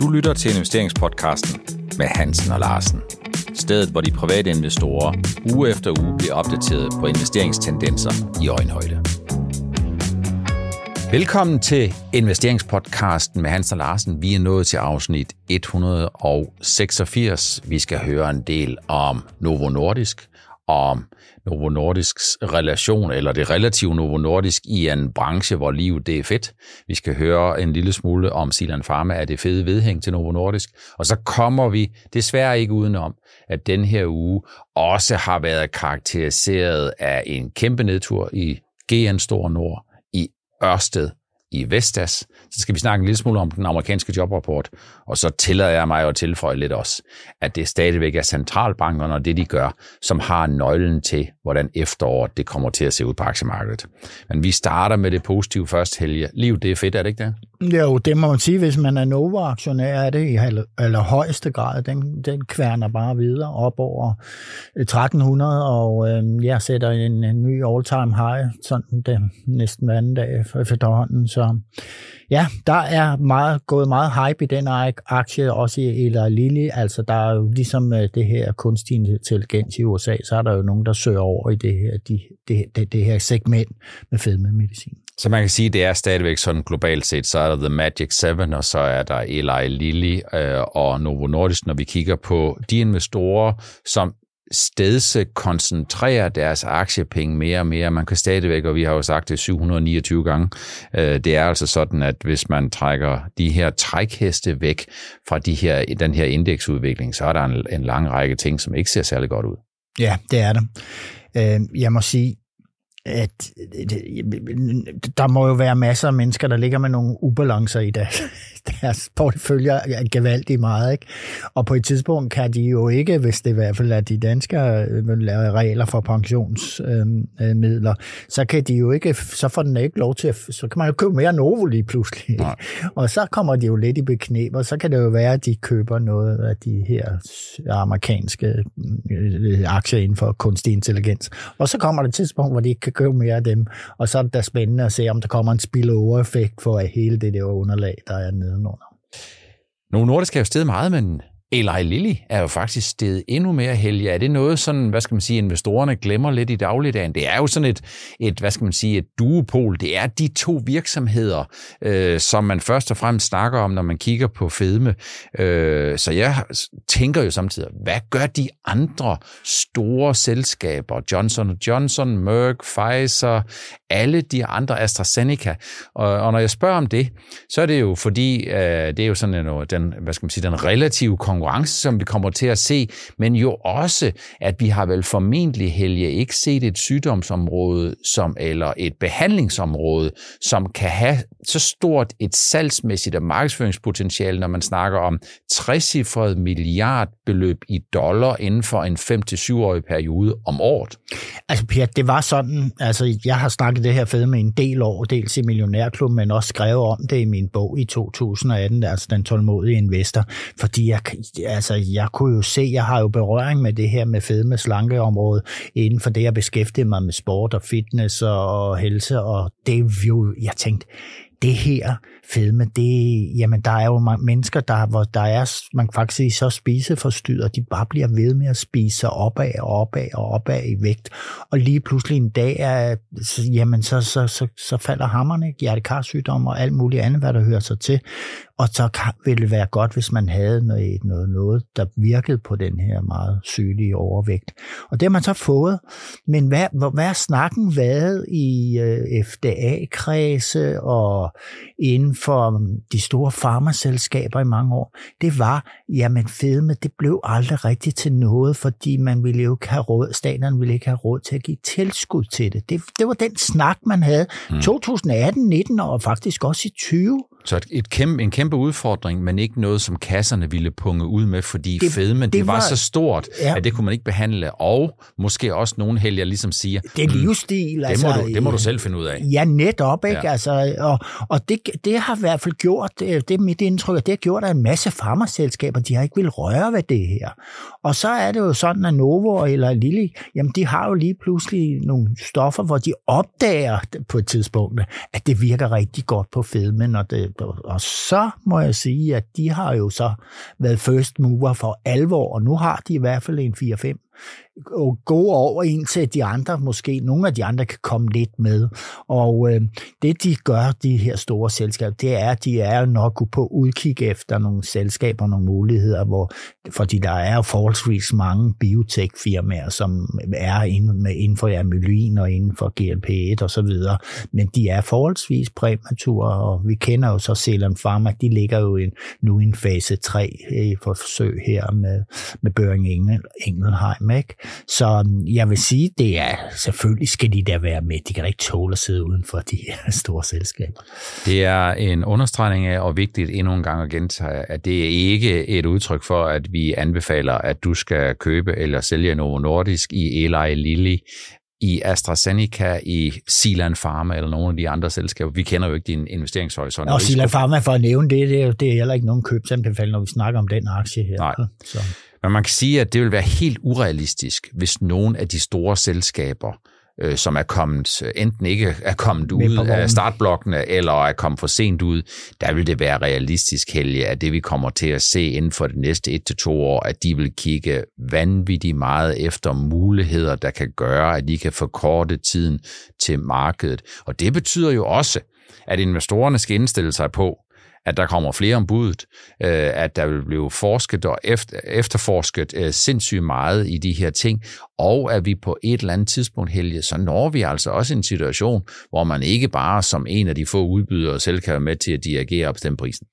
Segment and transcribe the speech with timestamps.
[0.00, 1.60] Du lytter til investeringspodcasten
[1.98, 3.02] med Hansen og Larsen.
[3.54, 5.12] Stedet, hvor de private investorer
[5.54, 8.10] uge efter uge bliver opdateret på investeringstendenser
[8.42, 9.04] i øjenhøjde.
[11.12, 14.22] Velkommen til investeringspodcasten med Hansen og Larsen.
[14.22, 17.60] Vi er nået til afsnit 186.
[17.64, 20.28] Vi skal høre en del om Novo Nordisk,
[20.68, 21.04] om
[21.46, 26.22] Novo Nordisks relation, eller det relative Novo Nordisk i en branche, hvor livet det er
[26.22, 26.52] fedt.
[26.88, 30.32] Vi skal høre en lille smule om Silan Pharma, er det fede vedhæng til Novo
[30.32, 30.70] Nordisk.
[30.98, 33.14] Og så kommer vi desværre ikke udenom,
[33.48, 34.42] at den her uge
[34.76, 38.58] også har været karakteriseret af en kæmpe nedtur i
[38.92, 40.28] GN Stor Nord, i
[40.64, 41.10] Ørsted,
[41.52, 42.26] i Vestas.
[42.50, 44.70] Så skal vi snakke en lille smule om den amerikanske jobrapport,
[45.06, 47.02] og så tillader jeg mig at tilføje lidt også,
[47.40, 52.36] at det stadigvæk er centralbankerne og det, de gør, som har nøglen til, hvordan efteråret
[52.36, 53.86] det kommer til at se ud på aktiemarkedet.
[54.28, 56.28] Men vi starter med det positive først, Helge.
[56.34, 57.34] Liv, det er fedt, er det ikke det?
[57.62, 60.36] Jo, det må man sige, hvis man er Nova-aktionær, er det i
[60.78, 61.82] allerhøjeste grad.
[61.82, 64.14] Den, den kværner bare videre op over
[64.76, 69.98] øh, 1300, og øh, jeg sætter en, en ny all-time high, sådan det næsten hver
[69.98, 71.28] anden dag for efterhånden.
[71.28, 71.58] Så
[72.30, 74.68] ja, der er meget, gået meget hype i den
[75.06, 76.68] aktie, også i Eller Lilly.
[76.72, 80.56] Altså, der er jo ligesom øh, det her kunstig intelligens i USA, så er der
[80.56, 83.72] jo nogen, der søger over i det her, de, det, det, det her segment
[84.10, 84.96] med fedmemedicin.
[85.18, 87.68] Så man kan sige, at det er stadigvæk sådan globalt set, så er der The
[87.68, 92.16] Magic 7, og så er der Eli Lilly øh, og Novo Nordisk, når vi kigger
[92.16, 93.52] på de investorer,
[93.86, 94.14] som
[94.52, 97.90] steds koncentrerer deres aktiepenge mere og mere.
[97.90, 100.48] Man kan stadigvæk, og vi har jo sagt det 729 gange,
[100.94, 104.84] øh, det er altså sådan, at hvis man trækker de her trækheste væk
[105.28, 108.74] fra de her, den her indeksudvikling, så er der en, en lang række ting, som
[108.74, 109.56] ikke ser særlig godt ud.
[109.98, 110.62] Ja, det er det.
[111.36, 112.36] Øh, jeg må sige,
[113.10, 113.86] at øh,
[115.16, 118.22] der må jo være masser af mennesker, der ligger med nogle ubalancer i deres,
[118.80, 119.80] deres porteføljer
[120.12, 120.92] gevaldigt meget.
[120.92, 121.06] Ikke?
[121.54, 124.18] Og på et tidspunkt kan de jo ikke, hvis det i hvert fald er de
[124.18, 127.96] danske øh, lave regler for pensionsmidler, øh,
[128.28, 130.86] så kan de jo ikke, så får den ikke lov til at, så kan man
[130.86, 132.36] jo købe mere Novo lige pludselig.
[132.36, 132.54] Nej.
[132.94, 135.44] Og så kommer de jo lidt i beknæb, og så kan det jo være, at
[135.44, 137.08] de køber noget af de her
[137.70, 138.64] amerikanske
[139.10, 141.30] øh, aktier inden for kunstig intelligens.
[141.58, 143.66] Og så kommer det et tidspunkt, hvor de ikke kan købe mere af dem,
[143.98, 147.16] og så er det da spændende at se, om der kommer en spillover-effekt for hele
[147.16, 148.30] det der underlag, der er
[148.60, 148.96] nedenunder.
[149.92, 153.74] Novo Nordisk er jo steget meget, men Eli Lilly er jo faktisk steget endnu mere
[153.74, 154.10] helge.
[154.10, 157.14] Er det noget sådan, hvad skal man sige, investorerne glemmer lidt i dagligdagen?
[157.14, 157.80] Det er jo sådan et,
[158.20, 159.80] et hvad skal man sige, et duopol.
[159.80, 161.44] Det er de to virksomheder,
[161.82, 164.94] øh, som man først og fremmest snakker om, når man kigger på fedme.
[165.38, 166.34] Øh, så jeg
[166.88, 171.00] tænker jo samtidig, hvad gør de andre store selskaber?
[171.12, 173.42] Johnson Johnson, Merck, Pfizer,
[173.90, 175.54] alle de andre AstraZeneca.
[175.94, 177.08] Og, og når jeg spørger om det,
[177.48, 180.30] så er det jo fordi, øh, det er jo sådan en, den, hvad skal man
[180.30, 184.68] sige, den relative konkurrence, som vi kommer til at se, men jo også, at vi
[184.68, 191.16] har vel formentlig, Helge, ikke set et sygdomsområde som, eller et behandlingsområde, som kan have
[191.46, 195.18] så stort et salgsmæssigt og markedsføringspotentiale, når man snakker om
[195.50, 200.96] 60 milliardbeløb i dollar inden for en 5-7-årig periode om året.
[201.48, 204.82] Altså, Per, det var sådan, altså, jeg har snakket det her fed med en del
[204.82, 209.06] år, dels i Millionærklub, men også skrevet om det i min bog i 2018, altså
[209.10, 210.24] Den tålmodige investor,
[210.60, 211.00] fordi jeg,
[211.46, 215.44] altså, jeg kunne jo se, jeg har jo berøring med det her med fedme slankeområdet
[215.74, 220.34] inden for det, jeg beskæftiger mig med sport og fitness og helse, og det jo,
[220.42, 220.86] jeg tænkte,
[221.42, 221.94] det her
[222.32, 226.16] fedme, det, jamen der er jo mange mennesker, der, hvor der er, man kan faktisk
[226.16, 230.24] sige, så spiseforstyrret, de bare bliver ved med at spise sig opad og opad og
[230.24, 231.10] opad i vægt,
[231.50, 236.46] og lige pludselig en dag, er, så, jamen så, så, så, så falder hammerne, hjertekarsygdom
[236.46, 238.00] og alt muligt andet, hvad der hører sig til,
[238.60, 242.56] og så ville det være godt, hvis man havde noget, noget, noget, der virkede på
[242.56, 244.52] den her meget sygelige overvægt.
[244.90, 245.78] Og det har man så fået.
[246.26, 251.29] Men hvad, hvad er snakken været i øh, FDA-kredse og
[251.78, 254.96] inden for um, de store farmaselskaber i mange år?
[255.20, 259.68] Det var, jamen fedme, det blev aldrig rigtigt til noget, fordi man ville jo ikke
[259.68, 262.70] have råd, staterne ville ikke have råd til at give tilskud til det.
[262.70, 264.60] Det, det var den snak, man havde mm.
[264.60, 267.24] 2018, 19 og faktisk også i 20.
[267.44, 271.26] Så et, et kæmpe, en kæmpe udfordring, men ikke noget, som kasserne ville punge ud
[271.26, 273.56] med, fordi det, fedme, det, det var, var så stort, ja.
[273.56, 274.54] at det kunne man ikke behandle.
[274.54, 277.78] Og måske også nogen helger ligesom siger, det er mm, livsstil.
[277.78, 279.24] Mm, altså, det, må du, det må du selv finde ud af.
[279.32, 280.04] Ja, netop.
[280.04, 280.20] Ikke?
[280.24, 280.32] Ja.
[280.32, 280.98] Altså, og
[281.28, 284.16] og det, det har i hvert fald gjort, det er mit indtryk, at det har
[284.16, 287.28] gjort, at en masse farmaselskaber, de har ikke vil røre ved det her.
[287.84, 291.14] Og så er det jo sådan, at Novo eller Lilly, jamen de har jo lige
[291.22, 293.78] pludselig nogle stoffer, hvor de opdager
[294.08, 294.80] på et tidspunkt,
[295.12, 299.24] at det virker rigtig godt på fedme, når det og så må jeg sige, at
[299.36, 300.12] de har jo så
[300.58, 304.09] været first mover for alvor, og nu har de i hvert fald en 4-5
[305.04, 308.68] gå over ind til de andre, måske nogle af de andre kan komme lidt med.
[309.08, 309.60] Og øh,
[310.02, 314.02] det de gør, de her store selskaber, det er, at de er nok på udkig
[314.02, 316.30] efter nogle selskaber, nogle muligheder, hvor,
[316.70, 322.56] fordi der er jo forholdsvis mange biotech-firmaer, som er inden, inden for amylin og inden
[322.56, 323.98] for GLP-1 og så videre,
[324.32, 328.76] men de er forholdsvis præmature, og vi kender jo så Selam Pharma, de ligger jo
[328.76, 328.90] en,
[329.22, 332.02] nu i en fase 3 øh, i forsøg her med,
[332.42, 334.34] med Børing Engel, Engelheim, ikke?
[334.68, 337.98] Så um, jeg vil sige, det er selvfølgelig skal de der være med.
[338.08, 340.80] De kan da ikke tåle at sidde uden for de her store selskaber.
[341.26, 344.88] Det er en understregning af, og vigtigt endnu en gang at gentage, at det er
[344.88, 349.92] ikke et udtryk for, at vi anbefaler, at du skal købe eller sælge Novo Nordisk
[349.92, 350.98] i Eli Lilly
[351.60, 355.30] i AstraZeneca, i Silan Pharma eller nogle af de andre selskaber.
[355.30, 356.90] Vi kender jo ikke din investeringshorisont.
[356.90, 359.92] Og Silan Pharma, for at nævne det, det er, det er heller ikke nogen købsanbefaling,
[359.92, 361.16] når vi snakker om den aktie her.
[361.16, 361.34] Nej.
[361.64, 361.78] Så.
[362.22, 365.76] Men man kan sige, at det vil være helt urealistisk, hvis nogle af de store
[365.76, 366.52] selskaber,
[367.00, 371.46] øh, som er kommet, enten ikke er kommet ud af startblokkene, eller er kommet for
[371.46, 372.02] sent ud,
[372.40, 375.66] der vil det være realistisk, Helge, at det vi kommer til at se inden for
[375.66, 380.50] de næste et til to år, at de vil kigge vanvittigt meget efter muligheder, der
[380.50, 382.60] kan gøre, at de kan forkorte tiden
[383.02, 383.82] til markedet.
[384.04, 385.20] Og det betyder jo også,
[385.66, 387.36] at investorerne skal indstille sig på,
[387.86, 389.06] at der kommer flere om budet,
[389.42, 394.10] øh, at der vil blive forsket og efter, efterforsket øh, sindssygt meget i de her
[394.10, 394.42] ting,
[394.80, 398.02] og at vi på et eller andet tidspunkt, Helge, så når vi altså også en
[398.02, 401.76] situation, hvor man ikke bare som en af de få udbydere selv kan være med
[401.76, 403.06] til at dirigere og bestemme prisen.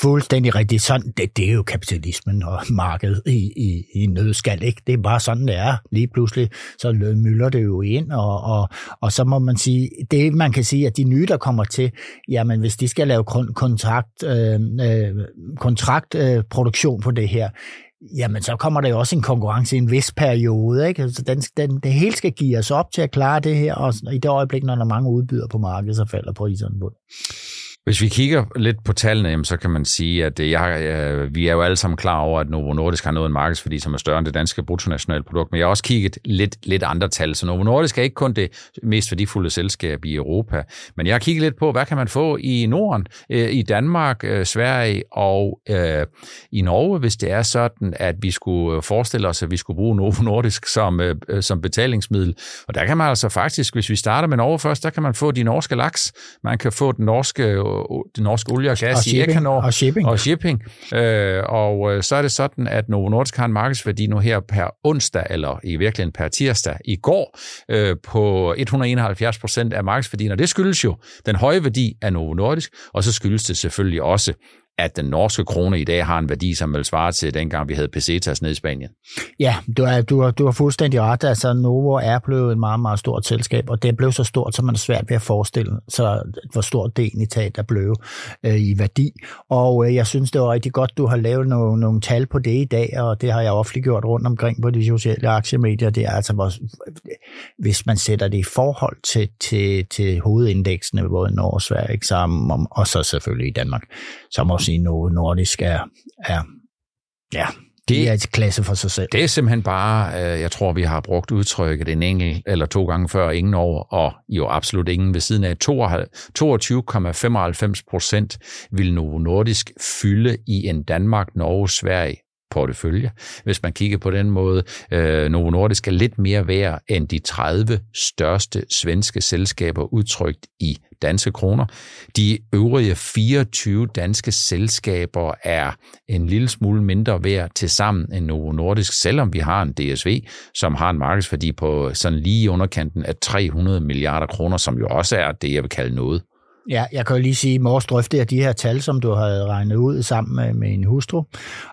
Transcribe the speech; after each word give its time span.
Fuldstændig 0.00 0.54
rigtigt. 0.54 0.82
Sådan, 0.82 1.12
det, 1.16 1.36
det 1.36 1.48
er 1.48 1.52
jo 1.52 1.62
kapitalismen 1.62 2.42
og 2.42 2.58
markedet 2.70 3.22
i, 3.26 3.52
i, 3.56 3.84
i 4.02 4.06
nødskal. 4.06 4.62
Ikke? 4.62 4.82
Det 4.86 4.92
er 4.92 5.02
bare 5.02 5.20
sådan, 5.20 5.46
det 5.46 5.56
er. 5.56 5.76
Lige 5.92 6.08
pludselig 6.14 6.50
så 6.78 6.92
mylder 7.16 7.48
det 7.48 7.62
jo 7.64 7.82
ind, 7.82 8.12
og, 8.12 8.40
og, 8.40 8.68
og 9.00 9.12
så 9.12 9.24
må 9.24 9.38
man 9.38 9.56
sige, 9.56 9.90
det 10.10 10.34
man 10.34 10.52
kan 10.52 10.64
sige, 10.64 10.86
at 10.86 10.96
de 10.96 11.04
nye, 11.04 11.26
der 11.26 11.36
kommer 11.36 11.64
til, 11.64 11.90
jamen 12.28 12.60
hvis 12.60 12.76
de 12.76 12.88
skal 12.88 13.08
lave 13.08 13.24
kontrakt, 13.54 14.22
øh, 14.24 14.60
øh, 14.80 15.14
kontraktproduktion 15.56 17.00
øh, 17.00 17.02
på 17.02 17.10
det 17.10 17.28
her, 17.28 17.48
jamen 18.16 18.42
så 18.42 18.56
kommer 18.56 18.80
der 18.80 18.88
jo 18.88 18.98
også 18.98 19.16
en 19.16 19.22
konkurrence 19.22 19.76
i 19.76 19.78
en 19.78 19.90
vis 19.90 20.12
periode. 20.12 20.88
Ikke? 20.88 21.02
Altså, 21.02 21.22
den, 21.22 21.40
den, 21.40 21.80
det 21.80 21.92
hele 21.92 22.16
skal 22.16 22.32
give 22.32 22.58
os 22.58 22.70
op 22.70 22.92
til 22.92 23.02
at 23.02 23.10
klare 23.10 23.40
det 23.40 23.56
her, 23.56 23.74
og 23.74 23.94
i 24.12 24.18
det 24.18 24.28
øjeblik, 24.28 24.64
når 24.64 24.74
der 24.74 24.82
er 24.82 24.88
mange 24.88 25.10
udbydere 25.10 25.48
på 25.48 25.58
markedet, 25.58 25.96
så 25.96 26.06
falder 26.10 26.32
priserne 26.32 26.80
på 26.80 26.88
det. 26.88 26.96
Hvis 27.84 28.02
vi 28.02 28.08
kigger 28.08 28.44
lidt 28.56 28.84
på 28.84 28.92
tallene, 28.92 29.44
så 29.44 29.56
kan 29.56 29.70
man 29.70 29.84
sige, 29.84 30.24
at 30.24 30.40
øh, 30.40 30.50
jeg, 30.50 30.82
øh, 30.82 31.34
vi 31.34 31.48
er 31.48 31.52
jo 31.52 31.62
alle 31.62 31.76
sammen 31.76 31.96
klar 31.96 32.18
over, 32.18 32.40
at 32.40 32.50
Novo 32.50 32.72
Nordisk 32.72 33.04
har 33.04 33.10
nået 33.10 33.26
en 33.26 33.32
markedsværdi, 33.32 33.78
som 33.78 33.94
er 33.94 33.98
større 33.98 34.18
end 34.18 34.26
det 34.26 34.34
danske 34.34 34.62
bruttonationalprodukt. 34.62 35.52
Men 35.52 35.58
jeg 35.58 35.64
har 35.64 35.70
også 35.70 35.82
kigget 35.82 36.18
lidt, 36.24 36.66
lidt 36.66 36.82
andre 36.82 37.08
tal. 37.08 37.34
Så 37.34 37.46
Novo 37.46 37.62
Nordisk 37.62 37.98
er 37.98 38.02
ikke 38.02 38.14
kun 38.14 38.32
det 38.32 38.72
mest 38.82 39.12
værdifulde 39.12 39.50
selskab 39.50 40.04
i 40.04 40.14
Europa. 40.14 40.62
Men 40.96 41.06
jeg 41.06 41.14
har 41.14 41.18
kigget 41.18 41.42
lidt 41.42 41.56
på, 41.58 41.72
hvad 41.72 41.86
kan 41.86 41.96
man 41.96 42.08
få 42.08 42.36
i 42.36 42.66
Norden, 42.66 43.06
øh, 43.30 43.50
i 43.50 43.62
Danmark, 43.62 44.24
Sverige 44.44 45.02
og 45.12 45.60
øh, 45.68 46.06
i 46.52 46.60
Norge, 46.60 46.98
hvis 46.98 47.16
det 47.16 47.30
er 47.30 47.42
sådan, 47.42 47.94
at 47.96 48.14
vi 48.20 48.30
skulle 48.30 48.82
forestille 48.82 49.28
os, 49.28 49.42
at 49.42 49.50
vi 49.50 49.56
skulle 49.56 49.76
bruge 49.76 49.96
Novo 49.96 50.22
Nordisk 50.22 50.66
som, 50.66 51.00
øh, 51.00 51.16
som 51.40 51.60
betalingsmiddel. 51.60 52.36
Og 52.68 52.74
der 52.74 52.84
kan 52.84 52.96
man 52.96 53.08
altså 53.08 53.28
faktisk, 53.28 53.74
hvis 53.74 53.90
vi 53.90 53.96
starter 53.96 54.28
med 54.28 54.36
Norge 54.36 54.58
først, 54.58 54.82
der 54.82 54.90
kan 54.90 55.02
man 55.02 55.14
få 55.14 55.30
de 55.30 55.42
norske 55.42 55.76
laks, 55.76 56.12
man 56.44 56.58
kan 56.58 56.72
få 56.72 56.92
den 56.92 57.04
norske 57.04 57.71
det 58.16 58.24
norske 58.24 58.52
olie 58.52 58.70
og 58.70 58.76
gas 58.76 59.06
og 59.06 59.12
i 59.12 59.20
Ekanor. 59.20 59.62
Og 59.62 59.74
shipping. 59.74 60.08
Og 60.08 60.18
shipping. 60.18 60.62
Øh, 60.94 61.42
og 61.48 61.92
øh, 61.92 62.02
så 62.02 62.16
er 62.16 62.22
det 62.22 62.32
sådan, 62.32 62.68
at 62.68 62.88
Novo 62.88 63.08
Nordisk 63.08 63.36
har 63.36 63.44
en 63.44 63.52
markedsværdi 63.52 64.06
nu 64.06 64.18
her 64.18 64.40
per 64.40 64.66
onsdag, 64.84 65.26
eller 65.30 65.60
i 65.64 65.76
virkeligheden 65.76 66.12
per 66.12 66.28
tirsdag 66.28 66.76
i 66.84 66.96
går, 66.96 67.38
øh, 67.68 67.96
på 68.02 68.54
171 68.58 69.38
procent 69.38 69.72
af 69.72 69.84
markedsværdien. 69.84 70.32
Og 70.32 70.38
det 70.38 70.48
skyldes 70.48 70.84
jo 70.84 70.96
den 71.26 71.36
høje 71.36 71.64
værdi 71.64 71.96
af 72.02 72.12
Novo 72.12 72.34
Nordisk, 72.34 72.72
og 72.94 73.04
så 73.04 73.12
skyldes 73.12 73.44
det 73.44 73.56
selvfølgelig 73.56 74.02
også, 74.02 74.32
at 74.78 74.96
den 74.96 75.04
norske 75.04 75.44
krone 75.44 75.80
i 75.80 75.84
dag 75.84 76.06
har 76.06 76.18
en 76.18 76.28
værdi, 76.28 76.54
som 76.54 76.74
vil 76.74 76.84
svare 76.84 77.12
til 77.12 77.34
dengang, 77.34 77.68
vi 77.68 77.74
havde 77.74 77.88
pesetas 77.88 78.42
nede 78.42 78.52
i 78.52 78.54
Spanien. 78.54 78.90
Ja, 79.40 79.56
du 79.76 79.84
har, 79.84 80.02
du, 80.02 80.20
har, 80.20 80.30
du 80.30 80.44
har 80.44 80.52
fuldstændig 80.52 81.00
ret. 81.00 81.24
Altså, 81.24 81.52
Novo 81.52 81.92
er 81.92 82.18
blevet 82.18 82.52
et 82.52 82.58
meget, 82.58 82.80
meget 82.80 82.98
stort 82.98 83.26
selskab, 83.26 83.70
og 83.70 83.82
det 83.82 83.96
blev 83.96 84.12
så 84.12 84.24
stort, 84.24 84.54
som 84.54 84.64
man 84.64 84.74
er 84.74 84.78
svært 84.78 85.04
ved 85.08 85.16
at 85.16 85.22
forestille 85.22 85.72
sig, 85.88 86.22
hvor 86.52 86.60
stort 86.60 86.96
det 86.96 87.04
egentlig 87.04 87.28
taget 87.28 87.56
der 87.56 87.62
blevet 87.62 87.98
øh, 88.46 88.54
i 88.54 88.74
værdi. 88.78 89.10
Og 89.50 89.86
øh, 89.86 89.94
jeg 89.94 90.06
synes, 90.06 90.30
det 90.30 90.40
var 90.40 90.52
rigtig 90.52 90.72
godt, 90.72 90.92
du 90.96 91.06
har 91.06 91.16
lavet 91.16 91.48
nogle, 91.48 91.80
nogle 91.80 92.00
tal 92.00 92.26
på 92.26 92.38
det 92.38 92.54
i 92.54 92.64
dag, 92.64 93.00
og 93.00 93.20
det 93.20 93.32
har 93.32 93.40
jeg 93.40 93.52
offentliggjort 93.52 94.04
rundt 94.04 94.26
omkring 94.26 94.62
på 94.62 94.70
de 94.70 94.86
sociale 94.86 95.28
aktiemedier. 95.28 95.90
Det 95.90 96.04
er 96.04 96.10
altså, 96.10 96.32
hvor, 96.32 96.50
hvis 97.58 97.86
man 97.86 97.96
sætter 97.96 98.28
det 98.28 98.38
i 98.38 98.44
forhold 98.54 98.96
til, 99.12 99.28
til, 99.40 99.86
til 99.86 100.20
hovedindeksene, 100.20 101.08
både 101.08 101.30
i 101.30 101.34
Norge 101.34 101.54
og 101.54 101.62
Sverige, 101.62 101.92
ikke, 101.92 102.06
så, 102.06 102.28
og 102.70 102.86
så 102.86 103.02
selvfølgelig 103.02 103.48
i 103.48 103.52
Danmark, 103.52 103.82
så 104.30 104.44
må 104.44 104.58
sige, 104.62 104.78
Novo 104.78 105.08
nordisk 105.08 105.62
er, 105.62 105.80
er 106.24 106.42
ja, 107.34 107.46
det 107.88 108.08
er 108.08 108.12
et 108.12 108.32
klasse 108.32 108.64
for 108.64 108.74
sig 108.74 108.90
selv. 108.90 109.08
Det 109.12 109.22
er 109.22 109.26
simpelthen 109.26 109.62
bare, 109.62 110.14
øh, 110.14 110.40
jeg 110.40 110.50
tror, 110.50 110.72
vi 110.72 110.82
har 110.82 111.00
brugt 111.00 111.30
udtrykket 111.30 111.88
en 111.88 112.02
enkelt 112.02 112.42
eller 112.46 112.66
to 112.66 112.86
gange 112.86 113.08
før, 113.08 113.30
ingen 113.30 113.54
over, 113.54 113.82
og 113.82 114.12
jo 114.28 114.48
absolut 114.48 114.88
ingen 114.88 115.14
ved 115.14 115.20
siden 115.20 115.44
af. 115.44 115.56
22,95 115.68 117.82
procent 117.90 118.38
vil 118.72 118.94
Novo 118.94 119.18
Nordisk 119.18 119.70
fylde 120.02 120.36
i 120.46 120.66
en 120.66 120.82
Danmark, 120.82 121.26
Norge, 121.34 121.68
Sverige 121.68 122.16
portefølje. 122.52 123.10
Hvis 123.44 123.62
man 123.62 123.72
kigger 123.72 123.98
på 123.98 124.10
den 124.10 124.30
måde, 124.30 124.62
øh, 124.92 125.30
Novo 125.30 125.50
Nordisk 125.50 125.88
er 125.88 125.92
lidt 125.92 126.18
mere 126.18 126.48
værd 126.48 126.80
end 126.88 127.08
de 127.08 127.18
30 127.18 127.80
største 127.94 128.62
svenske 128.70 129.20
selskaber 129.20 129.92
udtrykt 129.94 130.46
i 130.60 130.78
danske 131.02 131.32
kroner. 131.32 131.66
De 132.16 132.38
øvrige 132.54 132.94
24 132.94 133.86
danske 133.86 134.32
selskaber 134.32 135.34
er 135.42 135.72
en 136.08 136.26
lille 136.26 136.48
smule 136.48 136.82
mindre 136.82 137.24
værd 137.24 137.50
til 137.54 137.70
sammen 137.70 138.14
end 138.14 138.26
Novo 138.26 138.52
Nordisk, 138.52 138.92
selvom 138.92 139.32
vi 139.32 139.38
har 139.38 139.62
en 139.62 139.72
DSV, 139.72 140.20
som 140.54 140.74
har 140.74 140.90
en 140.90 140.98
markedsværdi 140.98 141.52
på 141.52 141.90
sådan 141.94 142.18
lige 142.18 142.50
underkanten 142.50 143.04
af 143.04 143.14
300 143.22 143.80
milliarder 143.80 144.26
kroner, 144.26 144.56
som 144.56 144.78
jo 144.78 144.86
også 144.86 145.16
er 145.16 145.32
det, 145.32 145.52
jeg 145.52 145.62
vil 145.62 145.70
kalde 145.70 145.94
noget. 145.94 146.22
Ja, 146.68 146.84
jeg 146.92 147.06
kan 147.06 147.16
jo 147.16 147.22
lige 147.22 147.34
sige, 147.34 147.54
at 147.54 147.60
Mors 147.60 147.86
drøftede 147.86 148.24
de 148.24 148.40
her 148.40 148.52
tal, 148.52 148.82
som 148.82 149.00
du 149.00 149.12
havde 149.12 149.46
regnet 149.46 149.76
ud 149.76 150.02
sammen 150.02 150.36
med, 150.36 150.54
med 150.54 150.74
en 150.74 150.84
hustru, 150.84 151.22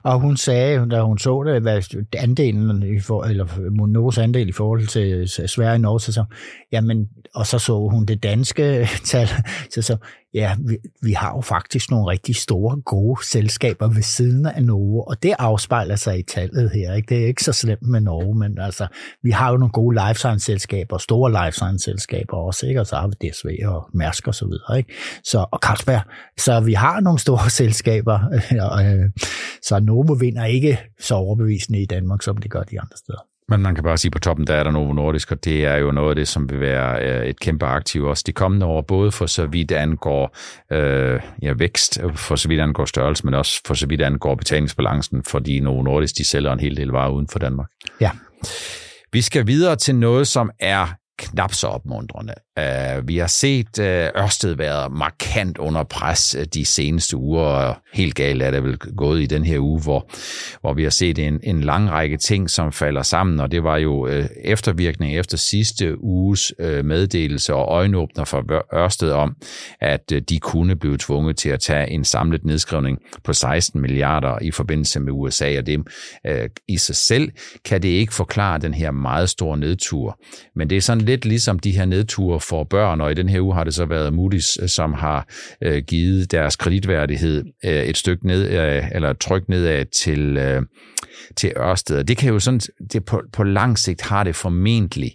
og 0.03 0.19
hun 0.19 0.38
sagde, 0.38 0.89
da 0.89 1.01
hun 1.01 1.17
så 1.17 1.43
det, 1.43 1.62
hvad 1.62 1.96
andelen, 2.17 2.96
i 2.96 3.00
for, 3.00 3.24
eller 3.24 3.46
Monos 3.77 4.17
andel 4.17 4.50
i 4.50 4.51
forhold 4.51 4.88
til 4.88 5.50
Sverige 5.50 5.74
og 5.74 5.81
Norge, 5.81 6.00
så, 6.00 6.24
jamen, 6.72 7.10
og 7.36 7.48
så 7.48 7.60
så 7.60 7.88
hun 7.88 8.05
det 8.05 8.24
danske 8.24 8.88
tal, 9.12 9.27
så 9.74 9.81
så, 9.81 9.98
ja, 10.33 10.55
vi, 10.67 10.77
vi 11.01 11.12
har 11.12 11.36
jo 11.36 11.41
faktisk 11.41 11.91
nogle 11.91 12.12
rigtig 12.12 12.36
store, 12.36 12.81
gode 12.81 13.25
selskaber 13.25 13.88
ved 13.88 14.01
siden 14.01 14.45
af 14.45 14.63
Novo, 14.63 15.01
og 15.01 15.24
det 15.24 15.36
afspejler 15.39 15.95
sig 15.95 16.19
i 16.19 16.24
tallet 16.24 16.71
her. 16.71 16.93
Ikke? 16.93 17.15
Det 17.15 17.24
er 17.24 17.27
ikke 17.27 17.43
så 17.43 17.53
slemt 17.53 17.81
med 17.81 18.01
Norge, 18.01 18.36
men 18.36 18.59
altså, 18.59 18.88
vi 19.24 19.31
har 19.31 19.51
jo 19.51 19.57
nogle 19.57 19.71
gode 19.71 19.98
life 20.07 20.19
science-selskaber, 20.19 20.98
store 20.98 21.31
life 21.31 21.55
science-selskaber 21.55 22.38
også, 22.38 22.65
ikke? 22.65 22.79
og 22.79 22.88
så 22.88 22.95
har 22.95 23.07
vi 23.07 23.29
DSV 23.29 23.48
og 23.65 23.89
Mærsk 23.93 24.27
og 24.27 24.36
så 24.36 24.45
videre, 24.45 24.77
ikke? 24.77 24.93
Så, 25.24 25.45
og 25.51 25.59
Carlsberg. 25.63 26.01
Så 26.38 26.59
vi 26.59 26.74
har 26.74 27.00
nogle 27.00 27.19
store 27.19 27.50
selskaber, 27.62 28.19
øh, 28.33 29.09
så 29.63 29.79
Novo 29.79 30.13
vinder 30.13 30.45
ikke 30.45 30.79
så 31.00 31.15
overbevisende 31.15 31.81
i 31.81 31.86
Danmark, 31.86 32.21
som 32.21 32.38
det 32.38 32.51
gør 32.51 32.63
de 32.63 32.79
andre 32.79 32.98
steder. 32.98 33.28
Men 33.50 33.62
man 33.62 33.75
kan 33.75 33.84
bare 33.84 33.98
sige, 33.98 34.10
at 34.10 34.13
på 34.13 34.20
toppen 34.20 34.48
der 34.48 34.56
er 34.56 34.63
der 34.63 34.72
Novo 34.72 34.94
Nordisk, 34.94 35.32
og 35.32 35.46
det 35.46 35.65
er 35.65 35.75
jo 35.75 35.91
noget 35.91 36.10
af 36.10 36.15
det, 36.15 36.27
som 36.27 36.50
vil 36.50 36.60
være 36.60 37.03
øh, 37.03 37.25
et 37.25 37.39
kæmpe 37.39 37.65
aktiv 37.65 38.03
også 38.03 38.24
de 38.27 38.32
kommende 38.32 38.65
år, 38.65 38.82
både 38.82 39.12
for 39.12 39.25
så 39.25 39.46
vidt 39.46 39.72
angår 39.72 40.38
øh, 40.72 41.20
ja, 41.41 41.53
vækst, 41.53 42.00
for 42.15 42.36
så 42.36 42.48
vidt 42.48 42.62
angår 42.62 42.86
størrelse, 42.86 43.25
men 43.25 43.34
også 43.34 43.62
for 43.68 43.74
så 43.74 43.88
vidt 43.88 44.01
angår 44.01 44.36
betalingsbalancen, 44.36 45.24
fordi 45.24 45.60
Novo 45.60 45.82
Nordisk 45.82 46.18
de 46.18 46.25
sælger 46.25 46.53
en 46.53 46.60
hel 46.60 46.77
del 46.77 46.88
varer 46.88 47.12
uden 47.12 47.27
for 47.27 47.39
Danmark. 47.39 47.68
Ja. 48.01 48.12
Vi 49.12 49.22
skal 49.22 49.48
videre 49.48 49.75
til 49.75 49.96
noget, 49.96 50.27
som 50.27 50.51
er 50.60 50.88
knap 51.20 51.53
så 51.53 51.68
opmuntrende. 51.68 52.34
Uh, 52.60 53.08
vi 53.08 53.18
har 53.18 53.28
set 53.28 53.80
uh, 53.80 54.24
Ørsted 54.24 54.54
være 54.54 54.89
markant 54.89 55.58
under 55.58 55.84
pres 55.84 56.36
uh, 56.39 56.44
de 56.54 56.66
seneste 56.66 57.18
uger, 57.18 57.42
og 57.42 57.75
helt 57.94 58.16
galt 58.16 58.44
er 58.44 58.51
det 58.51 58.63
vel 58.63 58.78
gået 58.78 59.22
i 59.22 59.25
den 59.25 59.46
her 59.46 59.60
uge, 59.60 59.82
hvor, 59.82 60.10
hvor 60.62 60.74
vi 60.74 60.84
har 60.84 60.89
set 60.89 61.20
en, 61.20 61.39
en 61.44 61.62
lang 61.62 61.89
række 61.89 62.18
ting, 62.18 62.50
som 62.50 62.72
falder 62.72 63.01
sammen, 63.01 63.39
og 63.39 63.51
det 63.51 63.63
var 63.63 63.78
jo 63.78 64.08
uh, 64.08 64.25
eftervirkning 64.44 65.18
efter 65.18 65.38
sidste 65.38 66.04
uges 66.04 66.54
uh, 66.60 66.86
meddelelse 66.86 67.54
og 67.54 67.68
øjenåbner 67.68 68.24
fra 68.24 68.44
Ørsted 68.74 69.12
om, 69.12 69.36
at 69.82 70.12
uh, 70.13 70.18
de 70.30 70.39
kunne 70.39 70.75
blive 70.75 70.98
tvunget 70.98 71.38
til 71.38 71.50
at 71.50 71.60
tage 71.60 71.89
en 71.89 72.04
samlet 72.04 72.46
nedskrivning 72.46 72.98
på 73.24 73.34
16 73.34 73.82
milliarder 73.82 74.39
i 74.42 74.51
forbindelse 74.51 75.00
med 75.00 75.12
USA, 75.12 75.58
og 75.58 75.66
det 75.66 75.78
uh, 76.30 76.34
i 76.68 76.78
sig 76.78 76.96
selv 76.96 77.32
kan 77.66 77.82
det 77.82 77.89
ikke 77.89 78.13
forklare 78.13 78.60
den 78.60 78.74
her 78.74 78.92
meget 78.92 79.30
store 79.30 79.58
nedtur. 79.58 80.20
Men 80.56 80.70
det 80.70 80.78
er 80.78 80.82
sådan 80.82 81.04
lidt 81.04 81.25
ligesom 81.25 81.60
de 81.60 81.72
her 81.72 81.86
nedture 81.86 82.39
for 82.50 82.63
børn, 82.63 83.01
og 83.01 83.12
i 83.12 83.13
den 83.13 83.29
her 83.29 83.41
uge 83.41 83.53
har 83.53 83.63
det 83.63 83.74
så 83.74 83.86
været 83.86 84.12
Moody's, 84.12 84.63
øh, 84.63 84.70
som 84.70 84.94
har 84.94 85.27
øh, 85.62 85.84
givet 85.88 86.32
deres 86.32 86.56
kreditværdighed 86.56 87.44
øh, 87.65 87.84
et 87.84 87.98
stykke 87.98 88.27
ned, 88.27 88.50
øh, 88.50 88.84
eller 88.91 89.10
et 89.10 89.20
tryk 89.20 89.50
nedad 89.50 89.86
til, 89.86 90.38
øh, 90.38 90.62
til 91.36 91.53
Ørsted. 91.58 91.98
Og 91.98 92.08
det 92.08 92.18
kan 92.18 92.34
jo 92.34 92.39
sådan, 92.39 92.60
det 92.94 93.06
på, 93.06 93.22
på 93.34 93.44
lang 93.44 93.79
sigt 93.79 94.01
har 94.01 94.24
det 94.24 94.36
formentlig 94.36 95.13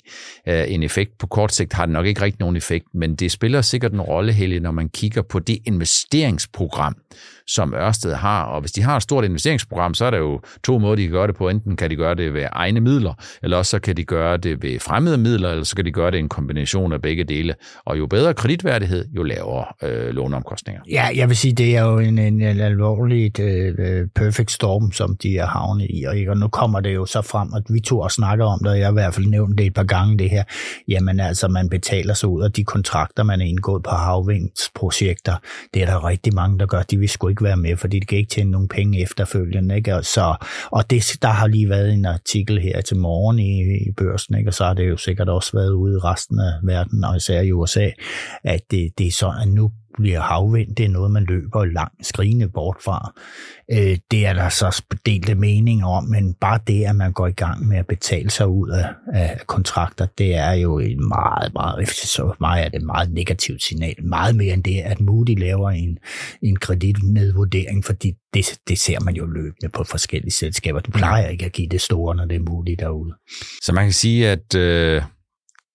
øh, 0.49 0.65
en 0.69 0.83
effekt. 0.83 1.19
På 1.19 1.27
kort 1.27 1.53
sigt 1.55 1.73
har 1.73 1.87
det 1.87 1.93
nok 1.93 2.07
ikke 2.07 2.23
rigtig 2.23 2.41
nogen 2.41 2.57
effekt, 2.57 2.87
men 2.95 3.17
det 3.17 3.31
spiller 3.31 3.61
sikkert 3.61 3.93
en 3.93 4.01
rolle, 4.01 4.33
Helge, 4.33 4.61
når 4.61 4.71
man 4.71 4.89
kigger 4.89 5.23
på 5.23 5.39
det 5.39 5.59
investeringsprogram, 5.67 6.97
som 7.47 7.75
Ørsted 7.75 8.15
har. 8.15 8.45
Og 8.45 8.61
hvis 8.61 8.73
de 8.73 8.83
har 8.83 8.97
et 8.97 9.03
stort 9.03 9.25
investeringsprogram, 9.25 9.95
så 9.95 10.05
er 10.05 10.11
der 10.11 10.19
jo 10.19 10.41
to 10.65 10.79
måder, 10.79 10.97
de 10.97 11.03
kan 11.03 11.13
gøre 11.13 11.27
det 11.27 11.37
på. 11.37 11.49
Enten 11.49 11.77
kan 11.77 11.91
de 11.91 11.97
gøre 11.97 12.15
det 12.15 12.35
ved 12.35 12.47
egne 12.53 12.81
midler, 12.81 13.15
eller 13.43 13.57
også 13.57 13.71
så 13.71 13.79
kan 13.79 13.97
de 13.97 14.05
gøre 14.05 14.37
det 14.37 14.63
ved 14.63 14.81
fremmede 14.81 15.19
midler, 15.19 15.51
eller 15.51 15.65
så 15.65 15.77
kan 15.77 15.85
de 15.85 15.93
gøre 15.93 16.11
det 16.11 16.17
i 16.17 16.21
en 16.21 16.29
kombination 16.29 16.93
af 16.93 17.03
begge 17.03 17.24
dele. 17.25 17.55
Og 17.85 17.99
jo 17.99 18.07
bedre 18.07 18.35
kreditværdighed, 18.35 19.05
jo 19.17 19.23
lavere 19.23 19.65
øh, 19.83 20.15
låneomkostninger. 20.15 20.83
Ja, 20.91 21.09
jeg 21.17 21.29
vil 21.29 21.37
sige, 21.37 21.53
det 21.53 21.77
er 21.77 21.83
jo 21.83 21.99
en, 21.99 22.19
en, 22.19 22.43
en 22.43 22.61
alvorlig 22.61 23.41
øh, 23.41 23.75
øh, 23.79 24.09
perfect 24.15 24.51
storm, 24.51 24.93
som 24.93 25.17
de 25.17 25.39
er 25.39 25.47
havnet 25.47 25.87
i. 25.91 26.05
Og, 26.05 26.17
og 26.29 26.37
nu 26.37 26.49
kommer 26.49 26.81
det 26.81 26.95
jo 26.95 27.07
så 27.07 27.23
frem, 27.23 27.49
at 27.57 27.63
vi 27.69 27.81
to 27.81 28.03
har 28.03 28.09
snakket 28.09 28.47
om 28.47 28.59
det, 28.59 28.69
og 28.69 28.79
jeg 28.79 28.87
har 28.87 28.93
i 28.93 28.95
hvert 28.95 29.15
fald 29.15 29.27
nævnt 29.27 29.59
det 29.59 29.67
et 29.67 29.75
par 29.75 29.85
gange, 29.85 30.19
det 30.19 30.31
her. 30.31 30.45
Jamen 30.89 31.21
altså, 31.21 31.49
man 31.49 31.69
betaler 31.69 32.15
sig 32.15 32.29
ud 32.29 32.43
af 32.43 32.53
de 32.53 32.65
kontrakter, 32.65 33.23
man 33.23 33.41
er 33.41 33.45
indgået 33.45 33.83
på 33.83 33.91
havvindsprojekter. 33.91 35.37
Det 35.75 35.83
er 35.83 35.87
der 35.87 36.07
rigtig 36.07 36.35
mange, 36.35 36.59
der 36.59 36.67
gør. 36.67 36.83
De 36.83 36.99
vil 36.99 37.09
sgu 37.09 37.29
ikke 37.29 37.45
være 37.45 37.57
med, 37.57 37.77
fordi 37.77 38.01
det 38.01 38.09
kan 38.09 38.19
ikke 38.19 38.31
tjene 38.31 38.51
nogen 38.51 38.69
penge 38.69 39.03
efterfølgende. 39.03 39.77
Ikke? 39.77 39.95
Og, 39.95 40.05
så, 40.05 40.35
og 40.71 40.91
det, 40.91 41.19
der 41.23 41.29
har 41.29 41.47
lige 41.47 41.69
været 41.69 41.93
en 41.93 42.05
artikel 42.05 42.61
her 42.61 42.81
til 42.81 42.97
morgen 42.97 43.39
i, 43.39 43.63
i 43.89 43.93
børsen, 43.97 44.39
ikke? 44.39 44.51
og 44.51 44.55
så 44.55 44.65
har 44.65 44.75
det 44.75 44.89
jo 44.89 44.97
sikkert 44.97 45.29
også 45.29 45.51
været 45.55 45.71
ude 45.71 45.95
i 45.95 45.99
resten 45.99 46.39
af 46.39 46.53
verden, 46.63 47.04
og 47.09 47.17
især 47.17 47.41
i 47.41 47.53
USA, 47.53 47.91
at 48.45 48.61
det, 48.71 48.91
det 48.99 49.07
er 49.07 49.13
sådan, 49.13 49.43
at 49.43 49.49
nu 49.49 49.71
bliver 49.99 50.21
havvind, 50.21 50.77
det 50.77 50.85
er 50.85 50.89
noget, 50.89 51.11
man 51.11 51.25
løber 51.25 51.65
langt 51.65 52.07
skrigende 52.07 52.49
bort 52.49 52.77
fra. 52.85 53.13
Øh, 53.73 53.99
det 54.11 54.27
er 54.27 54.33
der 54.33 54.49
så 54.49 54.83
delte 55.07 55.35
meninger 55.35 55.87
om, 55.87 56.05
men 56.05 56.35
bare 56.35 56.61
det, 56.67 56.85
at 56.85 56.97
man 56.97 57.13
går 57.13 57.27
i 57.27 57.33
gang 57.33 57.67
med 57.69 57.79
at 57.79 57.87
betale 57.87 58.31
sig 58.31 58.49
ud 58.49 58.69
af, 58.69 58.89
af 59.13 59.41
kontrakter, 59.47 60.07
det 60.19 60.35
er 60.35 60.53
jo 60.53 60.79
en 60.79 61.09
meget, 61.09 61.53
meget, 61.55 61.89
så 61.89 62.35
meget 62.41 62.65
er 62.65 62.69
det 62.69 62.77
et 62.77 62.87
meget 62.87 63.13
negativt 63.13 63.63
signal. 63.63 63.95
Meget 64.05 64.37
mere 64.37 64.55
end 64.55 64.65
det, 64.65 64.81
at 64.81 65.01
Moody 65.01 65.41
laver 65.41 65.71
en, 65.71 65.99
en 66.43 66.57
kreditnedvurdering, 66.57 67.85
fordi 67.85 68.13
det, 68.35 68.59
det 68.69 68.79
ser 68.79 69.01
man 69.01 69.15
jo 69.15 69.27
løbende 69.27 69.69
på 69.69 69.85
forskellige 69.85 70.33
selskaber. 70.33 70.81
Du 70.81 70.91
plejer 70.91 71.29
ikke 71.29 71.45
at 71.45 71.53
give 71.53 71.69
det 71.69 71.81
store, 71.81 72.17
når 72.17 72.25
det 72.25 72.37
er 72.37 72.51
Moody 72.51 72.77
derude. 72.79 73.15
Så 73.63 73.73
man 73.73 73.85
kan 73.85 73.93
sige, 73.93 74.29
at 74.29 74.55
øh 74.55 75.03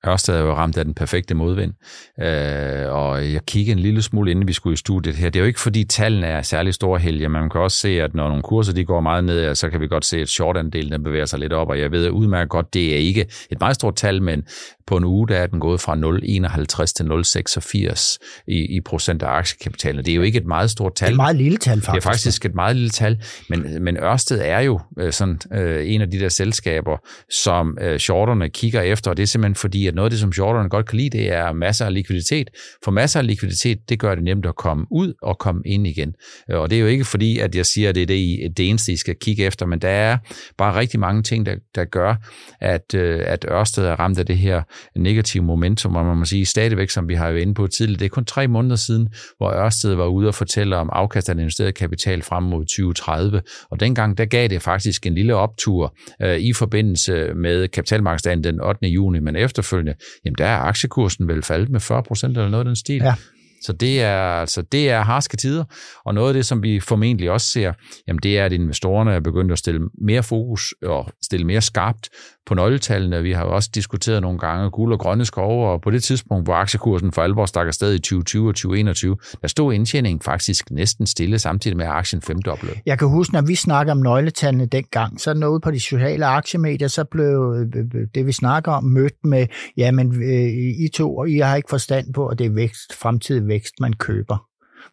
Ørsted 0.08 0.36
er 0.36 0.40
jo 0.40 0.54
ramt 0.54 0.78
af 0.78 0.86
den 0.86 0.94
perfekte 0.94 1.36
modvind, 1.36 1.74
øh, 2.22 2.94
og 2.94 3.34
jeg 3.34 3.46
kigger 3.46 3.74
en 3.74 3.80
lille 3.80 4.02
smule, 4.02 4.32
inden 4.32 4.48
vi 4.48 4.54
skulle 4.54 4.74
i 4.74 4.78
studiet 4.78 5.16
her. 5.16 5.30
Det 5.30 5.40
er 5.40 5.44
jo 5.44 5.48
ikke, 5.48 5.60
fordi 5.60 5.84
tallene 5.84 6.28
er 6.28 6.42
særlig 6.42 6.74
store 6.74 7.00
helge, 7.00 7.30
man 7.30 7.50
kan 7.50 7.62
også 7.62 7.78
se, 7.78 8.02
at 8.02 8.16
når 8.16 8.28
nogle 8.28 8.44
kurser 8.44 8.74
de 8.74 8.86
går 8.86 9.02
meget 9.02 9.24
ned, 9.24 9.56
så 9.56 9.70
kan 9.70 9.82
vi 9.82 9.88
godt 9.88 10.06
se, 10.06 10.20
at 10.20 10.30
short-andelen 10.30 11.04
bevæger 11.04 11.26
sig 11.26 11.40
lidt 11.40 11.54
op, 11.54 11.70
og 11.70 11.80
jeg 11.80 11.92
ved 11.92 12.10
udmærket 12.10 12.50
godt, 12.50 12.74
det 12.74 12.94
er 12.94 12.98
ikke 12.98 13.26
et 13.52 13.60
meget 13.60 13.76
stort 13.76 13.96
tal, 13.96 14.22
men 14.22 14.44
på 14.88 14.98
en 14.98 15.04
uge 15.04 15.28
der 15.28 15.38
er 15.38 15.48
den 15.48 15.60
gået 15.60 15.82
fra 15.82 15.96
0,51 15.96 16.86
til 16.86 17.04
0,86 17.04 18.44
i, 18.48 18.76
i 18.76 18.82
procent 18.82 19.24
af 19.24 19.28
aktiekapitalen. 19.28 20.06
Det 20.06 20.12
er 20.12 20.16
jo 20.16 20.22
ikke 20.22 20.38
et 20.38 20.46
meget 20.46 20.70
stort 20.72 20.96
tal. 20.96 21.06
Det 21.06 21.12
er 21.12 21.14
et 21.14 21.18
meget 21.18 21.36
lille 21.36 21.58
tal, 21.58 21.82
faktisk. 21.82 22.04
Det 22.04 22.10
er 22.10 22.12
faktisk 22.12 22.46
et 22.46 22.56
meget 22.56 22.76
lille 22.76 22.90
tal, 22.90 23.24
men, 23.50 23.84
men 23.84 23.98
Ørsted 23.98 24.42
er 24.44 24.60
jo 24.60 24.80
øh, 25.00 25.12
sådan 25.12 25.40
øh, 25.54 25.94
en 25.94 26.02
af 26.02 26.12
de 26.12 26.20
der 26.20 26.30
selskaber, 26.30 26.98
som 27.30 27.78
øh, 27.82 28.00
shorterne 28.00 28.50
kigger 28.50 28.82
efter, 28.82 29.12
og 29.12 29.18
det 29.18 29.24
er 29.24 29.28
simpelthen 29.28 29.56
fordi, 29.56 29.89
at 29.90 29.96
noget 29.96 30.06
af 30.06 30.10
det, 30.12 30.20
som 30.20 30.32
shorterne 30.32 30.70
godt 30.70 30.86
kan 30.86 30.98
lide, 30.98 31.18
det 31.18 31.32
er 31.32 31.54
masser 31.54 31.86
af 31.86 31.94
likviditet. 31.94 32.50
For 32.84 32.92
masser 32.92 33.20
af 33.20 33.28
likviditet, 33.28 33.90
det 33.90 34.00
gør 34.00 34.16
det 34.16 34.24
nemt 34.24 34.46
at 34.46 34.56
komme 34.56 34.86
ud 34.92 35.14
og 35.22 35.38
komme 35.38 35.62
ind 35.66 35.88
igen. 35.88 36.16
Øh, 36.52 36.60
og 36.60 36.70
det 36.70 36.76
er 36.76 36.80
jo 36.80 36.88
ikke 36.88 37.06
fordi, 37.06 37.40
at 37.40 37.56
jeg 37.56 37.66
siger, 37.66 37.90
at 37.90 37.96
det 37.96 38.02
er 38.02 38.08
det, 38.08 38.58
det 38.58 38.70
eneste, 38.70 38.92
I 38.94 38.96
skal 38.96 39.16
kigge 39.22 39.44
efter, 39.44 39.66
men 39.66 39.80
der 39.80 39.90
er 39.90 40.18
bare 40.58 40.80
rigtig 40.80 41.00
mange 41.00 41.24
ting, 41.24 41.46
der, 41.46 41.56
der 41.76 41.86
gør, 41.86 42.16
at, 42.62 42.94
øh, 42.96 43.22
at 43.26 43.46
Ørsted 43.52 43.86
er 43.86 44.00
ramt 44.00 44.20
af 44.20 44.26
det 44.26 44.38
her 44.38 44.62
negative 44.96 45.44
momentum, 45.44 45.96
og 45.96 46.06
man 46.06 46.18
må 46.18 46.26
sige 46.26 46.46
stadigvæk, 46.46 46.90
som 46.90 47.10
vi 47.10 47.14
har 47.14 47.30
jo 47.30 47.36
inde 47.36 47.54
på 47.54 47.68
tidligere, 47.68 48.00
det 48.00 48.06
er 48.06 48.10
kun 48.10 48.26
tre 48.26 48.48
måneder 48.48 48.76
siden, 48.76 49.10
hvor 49.38 49.52
Ørsted 49.52 49.94
var 49.94 50.06
ude 50.06 50.28
og 50.28 50.36
fortælle 50.36 50.78
om 50.78 50.90
afkast 50.94 51.30
af 51.30 51.34
investeret 51.34 51.76
kapital 51.76 52.22
frem 52.22 52.44
mod 52.44 52.66
2030, 52.66 53.42
og 53.70 53.80
dengang 53.80 54.18
der 54.18 54.26
gav 54.26 54.48
det 54.48 54.62
faktisk 54.62 55.06
en 55.06 55.16
lille 55.16 55.36
optur 55.36 55.96
øh, 56.22 56.38
i 56.38 56.54
forbindelse 56.54 57.34
med 57.34 57.68
kapitalmarkedsdagen 57.68 58.44
den 58.44 58.62
8. 58.62 58.88
juni, 58.88 59.20
men 59.20 59.36
efterfølgende, 59.36 59.79
jamen 60.26 60.36
der 60.38 60.46
er 60.46 60.58
aktiekursen 60.58 61.28
vel 61.28 61.44
faldet 61.44 61.70
med 61.70 61.80
40 61.80 62.04
procent 62.04 62.38
eller 62.38 62.50
noget 62.50 62.62
af 62.62 62.66
den 62.66 62.76
stil. 62.76 63.02
Ja. 63.02 63.16
Så 63.62 63.74
det 63.74 64.02
er, 64.02 64.18
altså, 64.18 64.62
det 64.62 64.90
er 64.90 65.02
harske 65.02 65.38
tider, 65.38 65.64
og 66.06 66.14
noget 66.14 66.28
af 66.28 66.34
det, 66.34 66.46
som 66.46 66.64
vi 66.64 66.80
formentlig 66.80 67.32
også 67.32 67.48
ser, 67.48 67.74
jamen 68.08 68.20
det 68.24 68.40
er, 68.40 68.46
at 68.46 68.54
investorerne 68.54 69.14
er 69.14 69.20
begyndt 69.20 69.52
at 69.52 69.58
stille 69.58 69.90
mere 70.02 70.24
fokus 70.24 70.74
og 70.86 71.08
stille 71.22 71.46
mere 71.46 71.62
skarpt 71.62 72.10
på 72.50 72.56
nøgletallene. 72.56 73.22
Vi 73.22 73.32
har 73.32 73.46
jo 73.46 73.56
også 73.56 73.70
diskuteret 73.76 74.22
nogle 74.22 74.40
gange 74.40 74.70
guld 74.70 74.94
og 74.94 75.00
grønne 75.00 75.26
skove, 75.26 75.68
og 75.68 75.82
på 75.82 75.90
det 75.90 76.04
tidspunkt, 76.04 76.46
hvor 76.46 76.54
aktiekursen 76.54 77.12
for 77.12 77.22
alvor 77.22 77.46
stak 77.46 77.68
afsted 77.68 77.94
i 77.94 78.00
2020 78.00 78.48
og 78.48 78.56
2021, 78.56 79.18
der 79.42 79.48
stod 79.48 79.74
indtjeningen 79.74 80.22
faktisk 80.22 80.72
næsten 80.72 81.08
stille, 81.08 81.40
samtidig 81.40 81.78
med 81.78 81.86
at 81.86 81.92
aktien 81.92 82.22
femdoblede. 82.22 82.76
Jeg 82.86 83.00
kan 83.00 83.08
huske, 83.08 83.34
når 83.34 83.42
vi 83.42 83.56
snakker 83.56 83.94
om 83.94 83.98
nøgletallene 83.98 84.66
dengang, 84.66 85.22
så 85.22 85.34
noget 85.34 85.62
på 85.62 85.72
de 85.72 85.80
sociale 85.80 86.26
aktiemedier, 86.26 86.88
så 86.88 87.04
blev 87.04 87.56
øh, 87.58 87.84
øh, 87.96 88.08
det, 88.16 88.26
vi 88.26 88.32
snakker 88.32 88.72
om, 88.72 88.84
mødt 88.84 89.14
med, 89.24 89.48
jamen, 89.78 90.24
øh, 90.24 90.86
I 90.86 90.90
to, 90.94 91.16
og 91.16 91.30
I 91.30 91.38
har 91.38 91.56
ikke 91.56 91.70
forstand 91.70 92.14
på, 92.14 92.28
at 92.28 92.40
det 92.40 92.46
er 92.46 92.54
vækst, 92.54 92.94
fremtidig 92.94 93.48
vækst, 93.50 93.80
man 93.80 93.94
køber. 93.94 94.49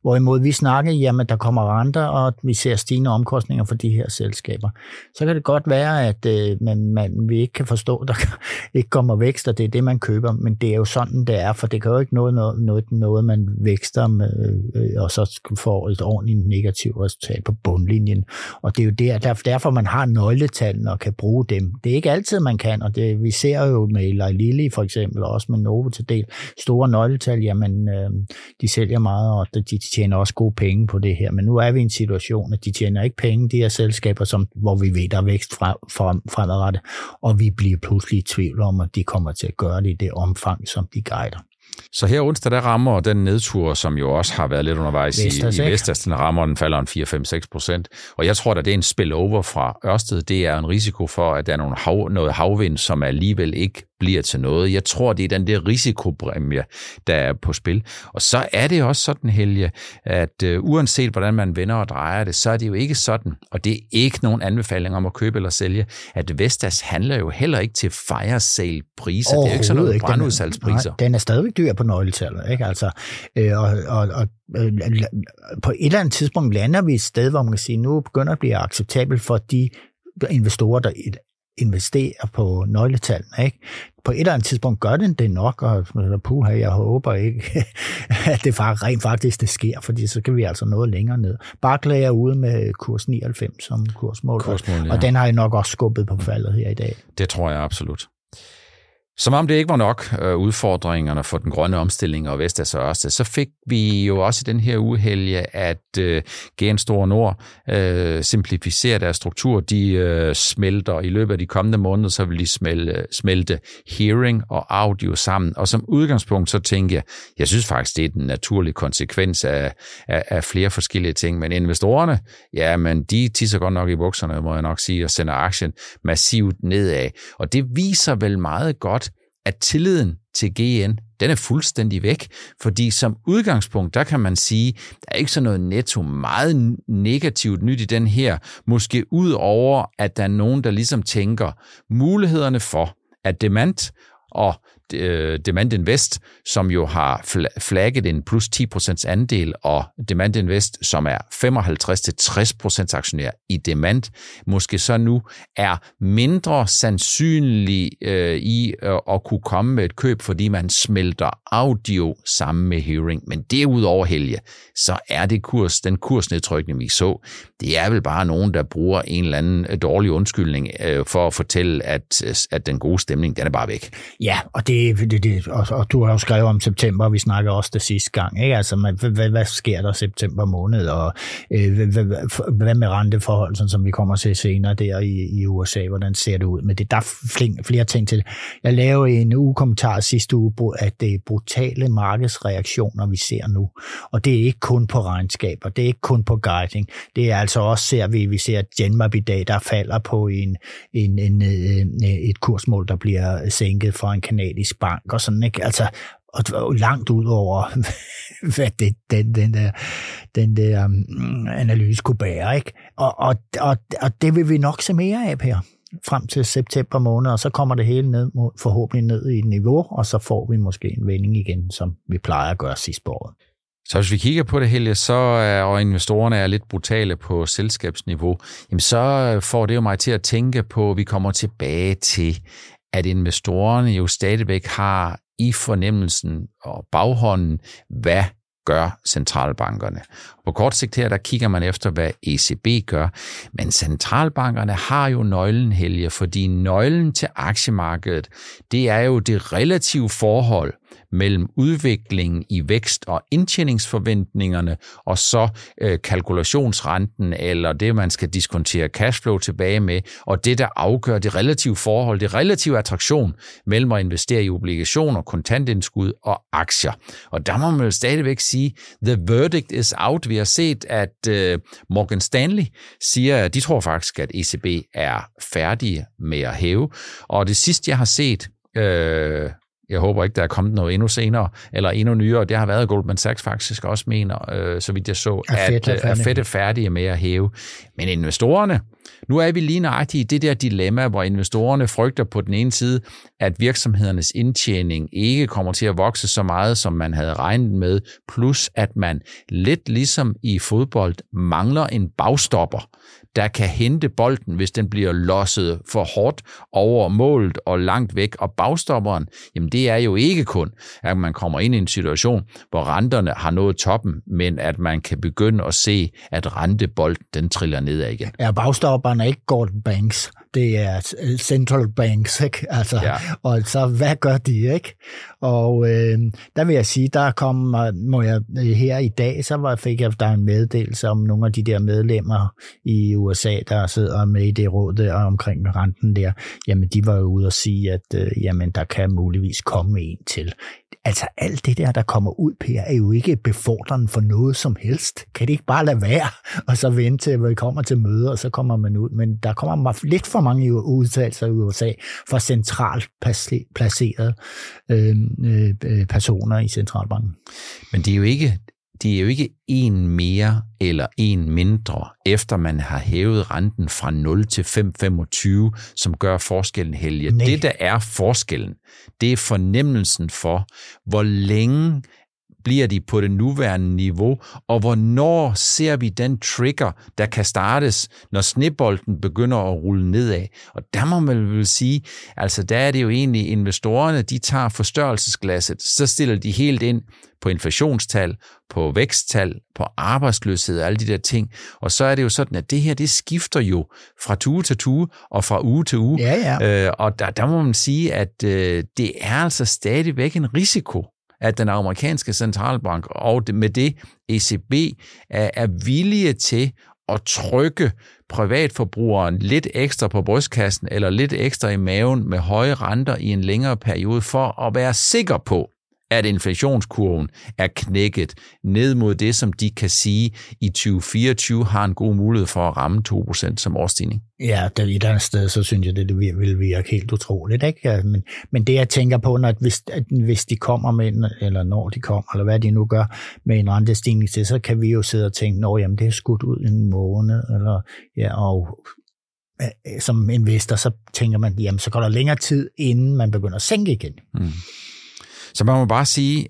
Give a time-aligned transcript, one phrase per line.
[0.07, 4.11] Hvorimod vi snakker, jamen der kommer renter, og vi ser stigende omkostninger for de her
[4.11, 4.71] selskaber.
[5.15, 8.15] Så kan det godt være, at øh, man, man, vi ikke kan forstå, at der
[8.75, 10.33] ikke kommer vækst, og det er det, man køber.
[10.33, 12.93] Men det er jo sådan, det er, for det kan jo ikke noget, noget, noget,
[12.93, 18.25] noget man vækster med, øh, og så får et ordentligt negativt resultat på bundlinjen.
[18.63, 21.73] Og det er jo der, der, derfor, man har nøgletallene og kan bruge dem.
[21.85, 24.83] Det er ikke altid, man kan, og det, vi ser jo med Eli Lilly for
[24.83, 26.25] eksempel, og også med Novo til del,
[26.61, 28.11] store nøgletal, jamen øh,
[28.61, 31.31] de sælger meget, og de tjener også gode penge på det her.
[31.31, 34.25] Men nu er vi i en situation, at de tjener ikke penge, de her selskaber,
[34.25, 36.83] som, hvor vi ved, der er vækst frem, frem, fremadrettet,
[37.23, 39.97] og vi bliver pludselig i tvivl om, at de kommer til at gøre det i
[40.01, 41.39] det omfang, som de guider.
[41.93, 45.59] Så her onsdag, der rammer den nedtur, som jo også har været lidt undervejs Vestas,
[45.59, 46.87] i, i Vestas, den rammer, den falder en
[47.39, 47.89] 4-5-6 procent.
[48.19, 50.23] Og jeg tror, at det er en spillover fra Ørsted.
[50.23, 53.96] Det er en risiko for, at der er nogle hav, noget havvind, som alligevel ikke
[54.01, 54.73] bliver til noget.
[54.73, 56.65] Jeg tror, det er den der risikopræmie,
[57.07, 57.85] der er på spil.
[58.13, 59.71] Og så er det også sådan, Helge,
[60.05, 63.33] at uh, uanset hvordan man vender og drejer det, så er det jo ikke sådan,
[63.51, 67.31] og det er ikke nogen anbefaling om at købe eller sælge, at Vestas handler jo
[67.31, 69.37] heller ikke til fire sale priser.
[69.37, 70.95] Det er jo ikke sådan noget brandudsalgspriser.
[70.95, 72.65] Den er stadigvæk dyr på nøgletallet, ikke?
[72.65, 72.91] Altså,
[73.37, 74.73] øh, og, og, og øh,
[75.63, 78.33] på et eller andet tidspunkt lander vi et sted, hvor man kan sige, nu begynder
[78.33, 79.69] at blive acceptabelt for de
[80.31, 80.91] investorer, der
[81.59, 83.45] investerer på nøgletallene.
[83.45, 83.59] Ikke?
[84.05, 85.87] På et eller andet tidspunkt gør den det nok, og
[86.25, 87.43] puha, jeg håber ikke,
[88.33, 91.37] at det rent faktisk det sker, fordi så kan vi altså noget længere ned.
[91.61, 94.93] Barclay er ude med kurs 99 som kursmål, kursmål ja.
[94.93, 96.97] og den har jeg nok også skubbet på faldet her i dag.
[97.19, 98.09] Det tror jeg absolut.
[99.19, 102.89] Som om det ikke var nok øh, udfordringerne for den grønne omstilling og Vestas og
[102.89, 106.23] Ørsted, så fik vi jo også i den her uhelge, at øh,
[106.59, 109.61] Gen Store Nord øh, simplificerer deres struktur.
[109.61, 113.59] De øh, smelter i løbet af de kommende måneder, så vil de smelte, smelte
[113.99, 115.57] hearing og audio sammen.
[115.57, 117.03] Og som udgangspunkt, så tænker jeg,
[117.39, 119.73] jeg synes faktisk, det er den naturlige konsekvens af,
[120.09, 121.39] af, af flere forskellige ting.
[121.39, 122.19] Men investorerne,
[122.55, 125.73] ja, men de tisser godt nok i bukserne, må jeg nok sige, og sender aktien
[126.05, 127.11] massivt nedad.
[127.39, 129.06] Og det viser vel meget godt,
[129.47, 132.27] at tilliden til GN, den er fuldstændig væk,
[132.63, 137.63] fordi som udgangspunkt, der kan man sige, der er ikke så noget netto meget negativt
[137.63, 141.53] nyt i den her, måske ud over, at der er nogen, der ligesom tænker,
[141.91, 143.93] mulighederne for, at demand
[144.31, 144.55] og
[144.95, 147.21] Øh, Demand Invest, som jo har
[147.61, 151.19] flagget en plus 10% andel, og Demand Invest, som er
[152.93, 154.03] 55-60% aktionær i Demand,
[154.47, 155.23] måske så nu
[155.57, 161.31] er mindre sandsynlig øh, i øh, at kunne komme med et køb, fordi man smelter
[161.53, 163.23] audio sammen med hearing.
[163.27, 164.39] Men derudover, Helge,
[164.77, 167.27] så er det kurs, den kursnedtrykning, vi så,
[167.61, 171.27] det er vel bare nogen, der bruger en eller anden øh, dårlig undskyldning øh, for
[171.27, 173.91] at fortælle, at, at den gode stemning, den er bare væk.
[174.21, 174.76] Ja, og det,
[175.11, 177.83] det, det og, og du har jo skrevet om september, og vi snakker også det
[177.83, 178.43] sidste gang.
[178.43, 178.57] Ikke?
[178.57, 181.13] Altså, man, hvad, hvad sker der september måned, og
[181.51, 185.47] øh, hvad, hvad, hvad med renteforhold, sådan, som vi kommer til senere der i, i
[185.47, 186.63] USA, hvordan ser det ud?
[186.63, 188.27] Men det, der er flere, flere ting til det.
[188.63, 193.71] Jeg lavede en ugekommentar sidste uge, at det er brutale markedsreaktioner, vi ser nu.
[194.13, 197.37] Og det er ikke kun på regnskaber, det er ikke kun på guiding, det er
[197.37, 200.57] altså også, ser vi, vi ser Genmap i dag, der falder på en,
[200.93, 205.65] en, en, en, et kursmål, der bliver sænket fra en kanadisk bank og sådan, ikke?
[205.65, 205.89] Altså,
[206.55, 207.65] og langt ud over,
[208.55, 209.71] hvad det, den, den der,
[210.35, 212.57] den der um, analyse kunne bære.
[212.57, 212.73] Ikke?
[212.97, 215.59] Og, og, og, og det vil vi nok se mere af, her
[216.09, 218.31] frem til september måned, og så kommer det hele ned,
[218.63, 222.19] forhåbentlig ned i et niveau, og så får vi måske en vending igen, som vi
[222.19, 223.35] plejer at gøre sidst på året.
[223.89, 227.47] Så hvis vi kigger på det hele, så er, og investorerne er lidt brutale på
[227.47, 228.39] selskabsniveau,
[228.71, 232.41] jamen så får det jo mig til at tænke på, at vi kommer tilbage til,
[232.93, 238.25] at investorerne jo stadigvæk har i fornemmelsen og baghånden, hvad
[238.67, 240.01] gør centralbankerne.
[240.45, 243.09] På kort sigt her, der kigger man efter, hvad ECB gør,
[243.53, 248.29] men centralbankerne har jo nøglen, Helge, fordi nøglen til aktiemarkedet,
[248.71, 250.75] det er jo det relative forhold
[251.17, 254.77] mellem udviklingen i vækst- og indtjeningsforventningerne,
[255.07, 255.49] og så
[255.81, 261.35] øh, kalkulationsrenten, eller det, man skal diskontere cashflow tilbage med, og det, der afgør det
[261.35, 263.35] relative forhold, det relative attraktion
[263.67, 266.93] mellem at investere i obligationer, kontantindskud og aktier.
[267.31, 268.75] Og der må man jo stadigvæk sige,
[269.07, 270.29] the verdict is out.
[270.29, 271.59] Vi har set, at øh,
[271.91, 272.65] Morgan Stanley
[273.01, 275.21] siger, at de tror faktisk, at ECB er
[275.53, 276.89] færdige med at hæve.
[277.23, 279.51] Og det sidste, jeg har set, øh,
[279.89, 282.45] jeg håber ikke, der er kommet noget endnu senere, eller endnu nyere.
[282.45, 286.05] Det har været, Goldman Sachs faktisk også mener, øh, så vidt jeg så, at, at,
[286.05, 287.51] at Fed er færdige med at hæve.
[287.99, 288.81] Men investorerne,
[289.29, 292.73] nu er vi lige nøjagtigt i det der dilemma, hvor investorerne frygter på den ene
[292.73, 293.01] side,
[293.41, 298.01] at virksomhedernes indtjening ikke kommer til at vokse så meget, som man havde regnet med,
[298.29, 302.89] plus at man lidt ligesom i fodbold mangler en bagstopper,
[303.37, 308.37] der kan hente bolden, hvis den bliver losset for hårdt over målet og langt væk.
[308.39, 310.71] Og bagstopperen, jamen det er jo ikke kun,
[311.03, 315.01] at man kommer ind i en situation, hvor renterne har nået toppen, men at man
[315.01, 318.31] kan begynde at se, at rentebolden den triller nedad igen.
[318.41, 321.01] Ja, bagstopperen er ikke Gordon Banks det er
[321.39, 322.67] central banks, ikke?
[322.69, 323.15] Altså, ja.
[323.43, 324.97] og så hvad gør de, ikke?
[325.41, 326.19] Og øh,
[326.57, 328.41] der vil jeg sige, der kom, må jeg
[328.77, 331.79] her i dag, så var, fik jeg der en meddelelse om nogle af de der
[331.79, 336.33] medlemmer i USA, der sidder med i det råd der omkring renten der,
[336.69, 340.19] jamen de var jo ude og sige, at øh, jamen der kan muligvis komme en
[340.27, 340.53] til.
[341.05, 344.77] Altså alt det der, der kommer ud, Per, er jo ikke befordrende for noget som
[344.81, 345.25] helst.
[345.35, 346.27] Kan det ikke bare lade være,
[346.69, 349.11] og så vente til, hvor vi kommer til møde, og så kommer man ud.
[349.11, 351.93] Men der kommer lidt for mange udtalelser i USA
[352.31, 353.09] for centralt
[353.75, 354.35] placerede
[354.91, 357.37] øhm, øh, øh, personer i centralbanken.
[357.93, 358.59] Men det er jo ikke
[359.03, 364.11] det er jo ikke en mere eller en mindre, efter man har hævet renten fra
[364.11, 367.31] 0 til 5,25, som gør forskellen helge.
[367.31, 367.47] Nej.
[367.47, 368.75] Det, der er forskellen,
[369.21, 370.67] det er fornemmelsen for,
[371.07, 372.03] hvor længe
[372.67, 378.09] bliver de på det nuværende niveau, og hvornår ser vi den trigger, der kan startes,
[378.33, 380.47] når snebolden begynder at rulle nedad.
[380.75, 382.03] Og der må man vel sige,
[382.37, 387.03] altså der er det jo egentlig investorerne, de tager forstørrelsesglasset, så stiller de helt ind
[387.41, 388.37] på inflationstal,
[388.71, 391.51] på væksttal, på arbejdsløshed og alle de der ting.
[391.81, 393.87] Og så er det jo sådan, at det her, det skifter jo
[394.23, 396.21] fra tue til tue og fra uge til uge.
[396.21, 396.87] Ja, ja.
[396.87, 401.05] Øh, og der, der må man sige, at øh, det er altså stadigvæk en risiko
[401.41, 403.95] at den amerikanske centralbank og med det
[404.29, 404.99] ECB
[405.31, 406.73] er, er villige til
[407.09, 407.93] at trykke
[408.29, 413.41] privatforbrugeren lidt ekstra på brystkassen eller lidt ekstra i maven med høje renter i en
[413.41, 415.71] længere periode for at være sikker på,
[416.11, 421.95] at inflationskurven er knækket ned mod det, som de kan sige i 2024 har en
[421.95, 424.23] god mulighed for at ramme 2% som årstigning.
[424.41, 427.63] Ja, det, et andet sted, så synes jeg, det, det vil virke helt utroligt.
[427.63, 428.03] Ikke?
[428.05, 431.25] Men, men det jeg tænker på, når, at hvis, at hvis de kommer med, en,
[431.41, 434.81] eller når de kommer, eller hvad de nu gør, med en rentestigning til, så kan
[434.81, 437.81] vi jo sidde og tænke, at jamen, det er skudt ud en måned, eller,
[438.17, 438.79] ja, og
[440.01, 443.63] som investor, så tænker man, jamen, så går der længere tid, inden man begynder at
[443.63, 444.13] sænke igen.
[444.35, 444.47] Mm.
[445.57, 446.49] Så man må bare sige,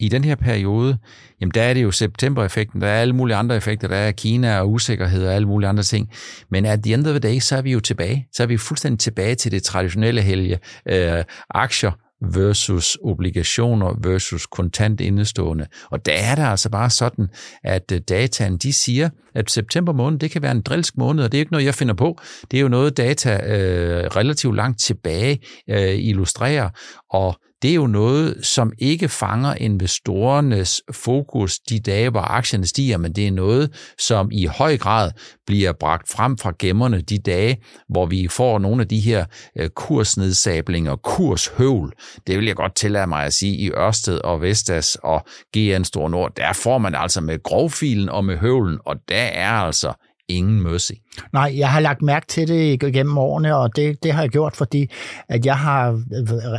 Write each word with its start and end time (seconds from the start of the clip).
i 0.00 0.08
den 0.08 0.24
her 0.24 0.34
periode, 0.34 0.98
jamen 1.40 1.52
der 1.54 1.62
er 1.62 1.74
det 1.74 1.82
jo 1.82 1.90
september-effekten, 1.90 2.80
der 2.80 2.86
er 2.86 3.00
alle 3.00 3.14
mulige 3.14 3.36
andre 3.36 3.56
effekter, 3.56 3.88
der 3.88 3.96
er 3.96 4.12
Kina 4.12 4.60
og 4.60 4.70
usikkerhed 4.70 5.26
og 5.26 5.34
alle 5.34 5.48
mulige 5.48 5.68
andre 5.68 5.82
ting. 5.82 6.10
Men 6.50 6.64
at 6.64 6.82
the 6.82 6.94
end 6.94 7.06
of 7.06 7.20
the 7.20 7.32
day, 7.32 7.38
så 7.38 7.56
er 7.56 7.62
vi 7.62 7.72
jo 7.72 7.80
tilbage. 7.80 8.26
Så 8.32 8.42
er 8.42 8.46
vi 8.46 8.56
fuldstændig 8.56 8.98
tilbage 8.98 9.34
til 9.34 9.52
det 9.52 9.62
traditionelle 9.62 10.22
helge. 10.22 10.58
Øh, 10.88 11.24
aktier 11.50 11.90
versus 12.34 12.98
obligationer 13.04 13.94
versus 14.08 14.46
kontant 14.46 15.00
indestående. 15.00 15.66
Og 15.90 16.06
der 16.06 16.12
er 16.12 16.34
det 16.34 16.42
altså 16.42 16.70
bare 16.70 16.90
sådan, 16.90 17.28
at 17.64 17.92
øh, 17.92 18.00
dataen 18.08 18.56
de 18.56 18.72
siger, 18.72 19.08
at 19.34 19.50
september 19.50 19.92
måned, 19.92 20.18
det 20.18 20.30
kan 20.30 20.42
være 20.42 20.52
en 20.52 20.60
drilsk 20.60 20.96
måned, 20.96 21.24
og 21.24 21.32
det 21.32 21.38
er 21.38 21.40
ikke 21.40 21.52
noget, 21.52 21.64
jeg 21.64 21.74
finder 21.74 21.94
på. 21.94 22.18
Det 22.50 22.56
er 22.56 22.60
jo 22.60 22.68
noget, 22.68 22.96
data 22.96 23.56
øh, 23.56 24.04
relativt 24.04 24.56
langt 24.56 24.80
tilbage 24.80 25.38
øh, 25.70 25.94
illustrerer, 25.98 26.68
og 27.10 27.36
det 27.62 27.70
er 27.70 27.74
jo 27.74 27.86
noget, 27.86 28.46
som 28.46 28.72
ikke 28.78 29.08
fanger 29.08 29.54
investorernes 29.54 30.82
fokus 30.92 31.58
de 31.58 31.80
dage, 31.80 32.10
hvor 32.10 32.20
aktierne 32.20 32.66
stiger, 32.66 32.98
men 32.98 33.12
det 33.12 33.26
er 33.26 33.30
noget, 33.30 33.92
som 33.98 34.28
i 34.32 34.46
høj 34.46 34.76
grad 34.76 35.10
bliver 35.46 35.72
bragt 35.72 36.12
frem 36.12 36.38
fra 36.38 36.52
gemmerne 36.58 37.00
de 37.00 37.18
dage, 37.18 37.62
hvor 37.88 38.06
vi 38.06 38.28
får 38.28 38.58
nogle 38.58 38.82
af 38.82 38.88
de 38.88 39.00
her 39.00 39.24
øh, 39.58 39.68
kursnedsablinger, 39.68 40.96
kurshøvl. 40.96 41.92
Det 42.26 42.36
vil 42.36 42.46
jeg 42.46 42.56
godt 42.56 42.74
tillade 42.74 43.06
mig 43.06 43.24
at 43.24 43.32
sige 43.32 43.56
i 43.56 43.70
Ørsted 43.70 44.18
og 44.18 44.42
Vestas 44.42 44.96
og 45.02 45.26
GN 45.56 45.84
Stor 45.84 46.08
Nord. 46.08 46.32
Der 46.36 46.52
får 46.52 46.78
man 46.78 46.94
altså 46.94 47.20
med 47.20 47.42
grovfilen 47.42 48.08
og 48.08 48.24
med 48.24 48.36
høvlen, 48.36 48.78
og 48.86 48.96
der 49.08 49.16
er 49.16 49.50
altså 49.50 49.92
ingen 50.28 50.62
mercy. 50.62 50.92
Nej, 51.32 51.54
jeg 51.56 51.70
har 51.70 51.80
lagt 51.80 52.02
mærke 52.02 52.26
til 52.26 52.48
det 52.48 52.80
gennem 52.92 53.18
årene, 53.18 53.56
og 53.56 53.76
det, 53.76 54.02
det 54.02 54.12
har 54.12 54.20
jeg 54.20 54.30
gjort, 54.30 54.56
fordi 54.56 54.90
at 55.28 55.46
jeg 55.46 55.58
har 55.58 56.02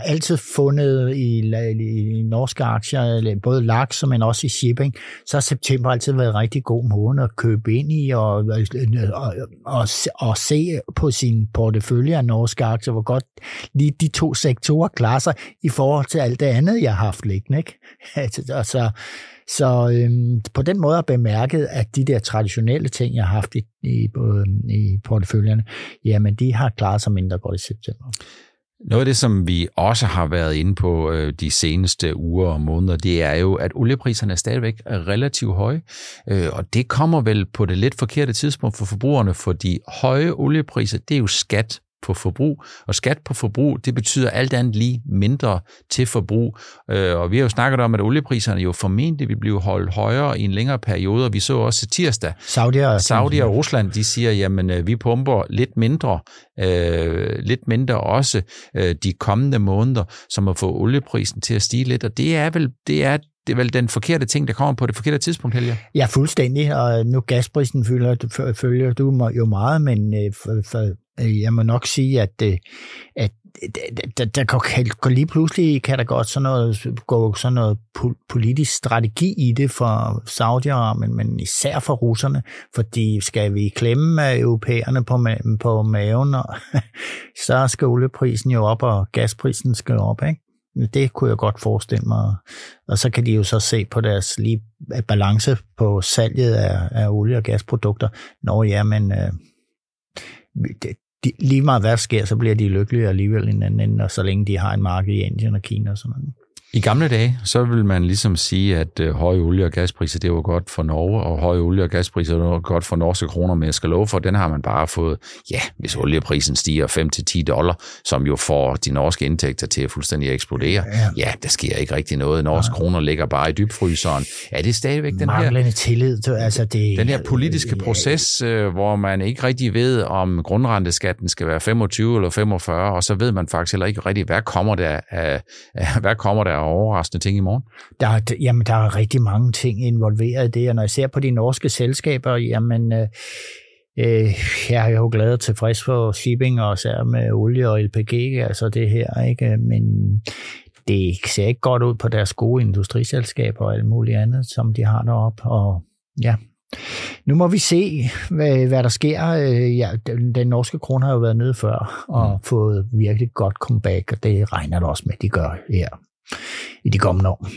altid 0.06 0.38
fundet 0.38 1.16
i, 1.16 1.40
i 2.18 2.24
norske 2.24 2.64
aktier, 2.64 3.36
både 3.44 3.66
laks, 3.66 4.04
men 4.08 4.24
også 4.24 4.46
i 4.46 4.50
shipping, 4.50 4.94
så 5.26 5.38
har 5.38 5.42
september 5.42 5.90
altid 5.90 6.14
været 6.14 6.30
en 6.30 6.36
rigtig 6.36 6.64
god 6.64 6.90
måned 6.90 7.24
at 7.24 7.36
købe 7.36 7.74
ind 7.74 7.92
i 7.92 8.10
og, 8.10 8.34
og, 9.14 9.36
og, 9.66 9.88
og 10.16 10.38
se 10.38 10.80
på 10.96 11.12
sin 11.12 11.48
portefølje 11.54 12.18
af 12.18 12.26
norske 12.26 12.66
aktier, 12.66 12.92
hvor 12.92 13.02
godt 13.02 13.24
lige 13.74 13.92
de 14.02 14.08
to 14.08 14.34
sektorer 14.34 14.88
klarer 14.88 15.20
sig 15.20 15.34
i 15.64 15.70
forhold 15.70 16.06
til 16.06 16.20
alt 16.20 16.40
det 16.40 16.46
andet, 16.46 16.82
jeg 16.82 16.96
har 16.96 17.06
haft 17.06 17.26
liggende. 17.26 17.58
Ikke? 17.58 17.80
altså, 18.16 18.54
altså 18.54 18.90
så 19.58 19.92
øhm, 19.94 20.42
på 20.54 20.62
den 20.62 20.80
måde 20.80 20.94
har 20.94 21.04
jeg 21.08 21.18
bemærket, 21.18 21.68
at 21.70 21.96
de 21.96 22.06
der 22.06 22.20
traditionelle 22.20 22.90
ting, 22.90 23.16
jeg 23.16 23.26
har 23.26 23.34
haft 23.34 23.56
i, 23.56 23.62
i, 23.84 24.10
øhm, 24.18 24.70
i 24.70 24.98
porteføljerne, 25.04 25.64
jamen 26.06 26.36
de 26.36 26.54
har 26.54 26.70
klaret 26.78 27.02
sig 27.02 27.12
mindre 27.12 27.38
godt 27.38 27.62
i 27.62 27.66
september. 27.66 28.06
Noget 28.90 29.02
af 29.02 29.06
det, 29.06 29.18
som 29.18 29.48
vi 29.48 29.68
også 29.76 30.06
har 30.06 30.28
været 30.28 30.56
inde 30.56 30.76
på 30.76 31.12
øh, 31.12 31.34
de 31.40 31.52
seneste 31.52 32.16
uger 32.16 32.48
og 32.48 32.62
måneder, 32.62 32.98
det 32.98 33.24
er 33.24 33.34
jo, 33.34 33.54
at 33.54 33.72
oliepriserne 33.76 34.32
er 34.32 34.36
stadigvæk 34.36 34.82
relativt 34.86 35.56
høje, 35.56 35.82
øh, 36.30 36.48
og 36.52 36.74
det 36.74 36.88
kommer 36.88 37.22
vel 37.22 37.46
på 37.46 37.66
det 37.66 37.78
lidt 37.78 37.96
forkerte 37.96 38.34
tidspunkt 38.34 38.78
for 38.78 38.86
forbrugerne, 38.86 39.34
fordi 39.34 39.80
høje 40.02 40.32
oliepriser, 40.32 40.98
det 40.98 41.16
er 41.16 41.20
jo 41.20 41.28
skat 41.28 41.80
på 42.02 42.14
forbrug, 42.14 42.64
og 42.88 42.96
skat 42.96 43.18
på 43.26 43.34
forbrug, 43.34 43.86
det 43.86 43.96
betyder 43.96 44.30
alt 44.30 44.54
andet 44.54 44.76
lige 44.76 45.02
mindre 45.06 45.60
til 45.90 46.06
forbrug. 46.06 46.58
Øh, 46.92 47.18
og 47.18 47.32
vi 47.32 47.38
har 47.38 47.44
jo 47.44 47.50
snakket 47.50 47.80
om, 47.80 47.94
at 47.94 48.02
oliepriserne 48.02 48.62
jo 48.62 48.72
formentlig 48.72 49.28
vil 49.28 49.40
blive 49.40 49.62
holdt 49.62 49.94
højere 49.94 50.40
i 50.40 50.44
en 50.44 50.52
længere 50.52 50.80
periode, 50.80 51.26
og 51.26 51.34
vi 51.34 51.40
så 51.40 51.58
også 51.58 51.88
tirsdag, 51.88 52.34
Saudi 52.40 52.80
og, 52.80 53.02
Saudi 53.02 53.40
og 53.40 53.56
Rusland, 53.56 53.92
de 53.92 54.04
siger, 54.04 54.32
jamen 54.32 54.70
øh, 54.70 54.88
vi 54.88 54.96
pumper 54.96 55.44
lidt 55.50 55.78
mindre, 55.78 56.20
øh, 56.60 57.40
lidt 57.40 57.68
mindre 57.68 58.02
også 58.02 58.42
øh, 58.76 58.96
de 59.04 59.14
kommende 59.14 59.60
måneder, 59.60 60.04
som 60.30 60.48
at 60.48 60.58
få 60.58 60.72
olieprisen 60.72 61.42
til 61.42 61.54
at 61.54 61.62
stige 61.62 61.84
lidt, 61.84 62.04
og 62.04 62.18
det 62.18 62.36
er 62.36 62.50
vel, 62.50 62.70
det 62.88 63.06
er 63.06 63.18
det 63.48 63.54
er 63.54 63.58
vel 63.58 63.74
den 63.74 63.90
forkerte 63.90 64.26
ting, 64.26 64.48
der 64.48 64.54
kommer 64.54 64.74
på 64.74 64.86
det 64.86 64.96
forkerte 64.96 65.18
tidspunkt, 65.18 65.56
Helge? 65.56 65.78
Ja, 65.96 66.06
fuldstændig, 66.06 66.76
og 66.76 67.06
nu 67.06 67.20
gasprisen 67.20 67.86
følger, 67.86 68.54
følger 68.54 68.94
du 68.94 69.30
jo 69.36 69.46
meget, 69.46 69.82
men 69.82 70.14
for, 70.44 70.62
for 70.72 70.80
Øh, 70.80 70.96
Øh, 71.22 71.42
jeg 71.42 71.54
må 71.54 71.64
nok 71.64 71.86
sige, 71.86 72.22
at, 72.22 72.42
øh, 72.44 72.58
at 73.16 73.32
øh, 73.64 73.70
der, 74.18 74.26
der 74.26 74.44
går 74.44 75.10
lige 75.10 75.28
pludselig 75.28 75.84
kan 75.84 75.98
der 75.98 76.04
godt 76.04 76.28
sådan 76.28 76.44
noget, 76.44 76.88
gå 77.08 77.34
sådan 77.34 77.54
noget 77.54 77.78
politisk 78.30 78.74
strategi 78.74 79.34
i 79.38 79.54
det 79.54 79.72
for 79.72 80.24
Saudi-Arabien, 80.30 81.14
men 81.16 81.40
især 81.40 81.80
for 81.80 81.94
russerne, 81.94 82.44
fordi 82.76 83.22
skal 83.22 83.54
vi 83.54 83.70
klemme 83.70 84.40
europæerne 84.40 85.06
på, 85.06 85.26
på 85.60 85.82
maven, 85.82 86.36
og, 86.36 86.56
så 87.48 87.68
skal 87.68 87.88
olieprisen 87.88 88.52
jo 88.52 88.66
op, 88.66 88.84
og 88.84 89.08
gasprisen 89.12 89.76
skal 89.76 89.98
op, 89.98 90.24
ikke? 90.24 90.42
Det 90.94 91.14
kunne 91.14 91.30
jeg 91.30 91.38
godt 91.38 91.60
forestille 91.60 92.06
mig. 92.08 92.36
Og 92.88 92.98
så 92.98 93.10
kan 93.10 93.26
de 93.26 93.32
jo 93.32 93.44
så 93.44 93.60
se 93.60 93.86
på 93.86 94.02
deres 94.02 94.40
lige 94.40 94.62
balance 95.08 95.58
på 95.78 96.02
salget 96.02 96.54
af, 96.54 96.88
af 96.92 97.10
olie- 97.10 97.38
og 97.38 97.44
gasprodukter. 97.44 98.08
Nå 98.44 98.64
ja, 98.64 98.84
men 98.84 99.12
øh, 99.12 99.32
det, 100.82 100.98
de, 101.24 101.32
lige 101.40 101.62
meget 101.62 101.82
hvad 101.82 101.98
sker, 101.98 102.26
så 102.26 102.36
bliver 102.36 102.56
de 102.56 102.70
lykkelige 102.70 103.08
alligevel 103.08 103.50
en 103.50 103.64
anden 103.64 103.80
ende, 103.80 104.04
og 104.04 104.12
så 104.12 104.24
længe 104.24 104.46
de 104.46 104.58
har 104.58 104.74
en 104.74 104.82
marked 104.82 105.14
i 105.14 105.22
Indien 105.22 105.56
og 105.56 105.62
Kina 105.62 105.92
og 105.92 105.98
sådan 105.98 106.14
noget. 106.18 106.34
I 106.74 106.80
gamle 106.80 107.08
dage, 107.08 107.40
så 107.44 107.64
vil 107.64 107.86
man 107.86 108.06
ligesom 108.06 108.36
sige, 108.36 108.78
at 108.78 109.00
øh, 109.00 109.16
høje 109.16 109.40
olie- 109.40 109.66
og 109.66 109.72
gaspriser, 109.72 110.20
det 110.20 110.32
var 110.32 110.42
godt 110.42 110.70
for 110.70 110.84
Norge, 110.84 111.24
og 111.24 111.40
høje 111.40 111.60
olie- 111.60 111.84
og 111.84 111.90
gaspriser, 111.90 112.36
det 112.36 112.44
var 112.44 112.60
godt 112.60 112.86
for 112.86 112.96
norske 112.96 113.28
kroner, 113.28 113.56
men 113.56 113.66
jeg 113.66 113.74
skal 113.74 113.90
love 113.90 114.08
for, 114.08 114.20
den 114.20 114.36
har 114.36 114.48
man 114.48 114.62
bare 114.62 114.88
fået, 114.88 115.18
ja, 115.52 115.60
hvis 115.78 115.96
olieprisen 115.96 116.56
stiger 116.56 116.88
5-10 117.40 117.44
dollar, 117.44 117.84
som 118.06 118.28
jo 118.28 118.36
får 118.36 118.76
de 118.76 118.92
norske 118.92 119.26
indtægter 119.26 119.68
til 119.68 119.82
at 119.82 119.92
fuldstændig 119.92 120.30
eksplodere, 120.30 120.84
ja, 120.94 121.10
ja 121.18 121.34
der 121.44 121.50
sker 121.50 121.76
ikke 121.76 121.96
rigtig 121.96 122.18
noget. 122.18 122.44
Norske 122.44 122.72
ja. 122.72 122.78
kroner 122.78 123.00
ligger 123.00 123.26
bare 123.26 123.50
i 123.50 123.54
dybfryseren. 123.54 124.26
Er 124.52 124.62
det 124.62 124.76
stadigvæk 124.76 125.14
den 125.14 125.26
Manglende 125.26 125.62
her... 125.64 125.72
tillid, 125.72 126.28
altså 126.28 126.66
det... 126.66 126.98
Den 126.98 127.08
her 127.08 127.24
politiske 127.24 127.76
proces, 127.76 128.42
øh, 128.42 128.68
hvor 128.68 128.96
man 128.96 129.22
ikke 129.22 129.44
rigtig 129.44 129.74
ved, 129.74 130.02
om 130.02 130.44
grundrenteskatten 130.44 131.30
skal 131.30 131.48
være 131.48 131.60
25 131.60 132.16
eller 132.16 132.30
45, 132.30 132.94
og 132.94 133.04
så 133.04 133.16
ved 133.16 133.32
man 133.32 133.48
faktisk 133.48 133.74
heller 133.74 133.86
ikke 133.86 134.00
rigtig, 134.00 134.26
hvad 134.26 134.42
kommer 134.42 134.76
der 134.76 135.00
af, 135.10 135.42
hvad 136.02 136.16
kommer 136.16 136.44
der 136.44 136.59
overraskende 136.62 137.24
ting 137.24 137.38
i 137.38 137.40
morgen? 137.40 137.64
Der, 138.00 138.36
jamen, 138.42 138.66
der 138.66 138.74
er 138.74 138.96
rigtig 138.96 139.22
mange 139.22 139.52
ting 139.52 139.88
involveret 139.88 140.48
i 140.48 140.60
det, 140.60 140.70
og 140.70 140.76
når 140.76 140.84
jeg 140.84 140.90
ser 140.90 141.08
på 141.08 141.20
de 141.20 141.32
norske 141.32 141.70
selskaber, 141.70 142.36
jamen, 142.36 142.94
øh, 142.94 143.08
øh, 144.00 144.34
jeg 144.70 144.92
er 144.92 144.98
jo 144.98 145.10
glad 145.12 145.34
og 145.34 145.40
tilfreds 145.40 145.84
for 145.84 146.12
shipping, 146.12 146.62
og 146.62 146.74
især 146.74 147.04
med 147.04 147.32
olie 147.32 147.70
og 147.70 147.82
LPG, 147.82 148.14
altså 148.48 148.70
det 148.70 148.90
her, 148.90 149.24
ikke? 149.24 149.58
Men 149.58 149.84
det 150.88 151.18
ser 151.26 151.48
ikke 151.48 151.62
godt 151.62 151.84
ud 151.84 151.96
på 151.96 152.08
deres 152.08 152.34
gode 152.34 152.64
industriselskaber 152.64 153.66
og 153.66 153.74
alt 153.74 153.86
muligt 153.86 154.18
andet, 154.18 154.46
som 154.50 154.74
de 154.74 154.86
har 154.86 155.02
deroppe. 155.02 155.44
Og 155.44 155.84
ja, 156.24 156.36
nu 157.26 157.36
må 157.36 157.48
vi 157.48 157.58
se, 157.58 158.04
hvad, 158.30 158.68
hvad 158.68 158.84
der 158.84 158.90
sker. 158.90 159.28
Øh, 159.28 159.78
ja, 159.78 159.92
den, 160.08 160.36
den 160.36 160.48
norske 160.48 160.80
krone 160.80 161.06
har 161.06 161.14
jo 161.14 161.20
været 161.20 161.38
nede 161.38 161.54
før 161.54 162.06
og 162.08 162.34
mm. 162.34 162.44
fået 162.44 162.90
virkelig 162.94 163.34
godt 163.34 163.56
comeback, 163.56 164.12
og 164.12 164.24
det 164.24 164.54
regner 164.54 164.80
der 164.80 164.88
også 164.88 165.04
med, 165.06 165.14
at 165.14 165.22
de 165.22 165.30
gør 165.30 165.58
her 165.70 165.88
i 166.84 166.90
de 166.90 166.98
kommende 166.98 167.30
år. 167.30 167.48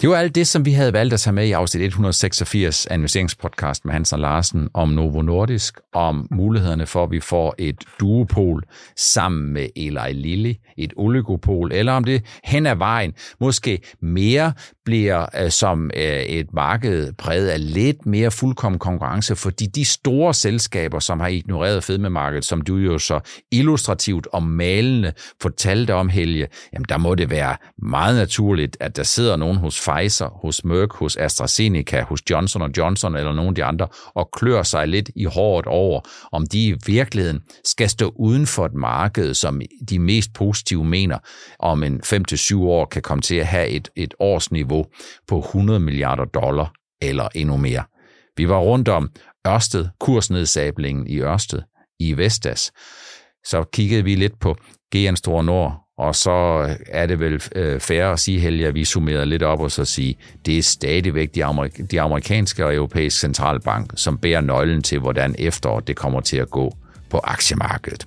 Det 0.00 0.08
var 0.10 0.16
alt 0.16 0.34
det, 0.34 0.46
som 0.46 0.64
vi 0.64 0.72
havde 0.72 0.92
valgt 0.92 1.14
at 1.14 1.20
tage 1.20 1.34
med 1.34 1.46
i 1.46 1.52
afsnit 1.52 1.82
186 1.82 2.86
af 2.86 2.94
investeringspodcast 2.94 3.84
med 3.84 3.92
Hansen 3.92 4.20
Larsen 4.20 4.68
om 4.74 4.88
Novo 4.88 5.22
Nordisk, 5.22 5.80
om 5.92 6.28
mulighederne 6.30 6.86
for, 6.86 7.04
at 7.04 7.10
vi 7.10 7.20
får 7.20 7.54
et 7.58 7.84
duopol 8.00 8.62
sammen 8.96 9.52
med 9.52 9.68
Eli 9.76 10.12
Lilly, 10.12 10.54
et 10.76 10.92
oligopol, 10.96 11.72
eller 11.72 11.92
om 11.92 12.04
det 12.04 12.22
hen 12.44 12.66
ad 12.66 12.76
vejen 12.76 13.12
måske 13.40 13.80
mere 14.02 14.52
bliver 14.84 15.26
øh, 15.42 15.50
som 15.50 15.90
øh, 15.96 16.02
et 16.22 16.52
marked 16.52 17.12
præget 17.12 17.48
af 17.48 17.74
lidt 17.74 18.06
mere 18.06 18.30
fuldkommen 18.30 18.78
konkurrence, 18.78 19.36
fordi 19.36 19.66
de 19.66 19.84
store 19.84 20.34
selskaber, 20.34 20.98
som 20.98 21.20
har 21.20 21.28
ignoreret 21.28 21.84
fedmemarkedet, 21.84 22.44
som 22.44 22.60
du 22.60 22.76
jo 22.76 22.98
så 22.98 23.20
illustrativt 23.52 24.26
og 24.32 24.42
malende 24.42 25.12
fortalte 25.42 25.94
om, 25.94 26.08
Helge, 26.08 26.48
jamen 26.72 26.86
der 26.88 26.98
må 26.98 27.14
det 27.14 27.30
være 27.30 27.56
meget 27.78 28.16
naturligt, 28.16 28.76
at 28.80 28.96
der 28.96 29.02
sidder 29.02 29.36
nogen 29.36 29.56
hos 29.56 29.83
Pfizer, 29.84 30.28
hos 30.42 30.64
Merck, 30.64 30.92
hos 30.94 31.16
AstraZeneca, 31.16 32.02
hos 32.02 32.20
Johnson 32.30 32.72
Johnson 32.76 33.16
eller 33.16 33.32
nogen 33.32 33.48
af 33.48 33.54
de 33.54 33.64
andre, 33.64 33.88
og 34.14 34.30
klør 34.32 34.62
sig 34.62 34.88
lidt 34.88 35.10
i 35.16 35.24
hårdt 35.24 35.66
over, 35.66 36.00
om 36.32 36.46
de 36.46 36.66
i 36.66 36.74
virkeligheden 36.86 37.42
skal 37.64 37.88
stå 37.88 38.12
uden 38.16 38.46
for 38.46 38.66
et 38.66 38.74
marked, 38.74 39.34
som 39.34 39.60
de 39.90 39.98
mest 39.98 40.32
positive 40.32 40.84
mener, 40.84 41.18
om 41.58 41.82
en 41.82 42.00
5-7 42.04 42.56
år 42.56 42.84
kan 42.84 43.02
komme 43.02 43.22
til 43.22 43.36
at 43.36 43.46
have 43.46 43.68
et, 43.68 43.88
et 43.96 44.14
årsniveau 44.18 44.84
på 45.28 45.38
100 45.38 45.80
milliarder 45.80 46.24
dollar 46.24 46.72
eller 47.02 47.28
endnu 47.34 47.56
mere. 47.56 47.84
Vi 48.36 48.48
var 48.48 48.58
rundt 48.58 48.88
om 48.88 49.10
Ørsted, 49.46 49.88
kursnedsablingen 50.00 51.06
i 51.06 51.20
Ørsted, 51.20 51.62
i 52.00 52.16
Vestas. 52.16 52.72
Så 53.44 53.64
kiggede 53.72 54.04
vi 54.04 54.14
lidt 54.14 54.40
på 54.40 54.56
GN 54.96 55.16
Store 55.16 55.44
Nord, 55.44 55.83
og 55.98 56.14
så 56.14 56.66
øh, 56.68 56.76
er 56.88 57.06
det 57.06 57.20
vel 57.20 57.42
øh, 57.54 57.80
fair 57.80 58.04
at 58.04 58.20
sige, 58.20 58.40
Helge, 58.40 58.66
at 58.66 58.74
vi 58.74 58.84
summerer 58.84 59.24
lidt 59.24 59.42
op 59.42 59.60
og 59.60 59.70
så 59.70 59.84
sige, 59.84 60.16
det 60.46 60.58
er 60.58 60.62
stadigvæk 60.62 61.34
de, 61.34 61.44
amerik- 61.44 61.86
de 61.90 62.00
amerikanske 62.00 62.66
og 62.66 62.74
europæiske 62.74 63.20
centralbank, 63.20 63.92
som 63.96 64.18
bærer 64.18 64.40
nøglen 64.40 64.82
til, 64.82 64.98
hvordan 64.98 65.34
efteråret 65.38 65.88
det 65.88 65.96
kommer 65.96 66.20
til 66.20 66.36
at 66.36 66.50
gå 66.50 66.76
på 67.10 67.20
aktiemarkedet. 67.24 68.06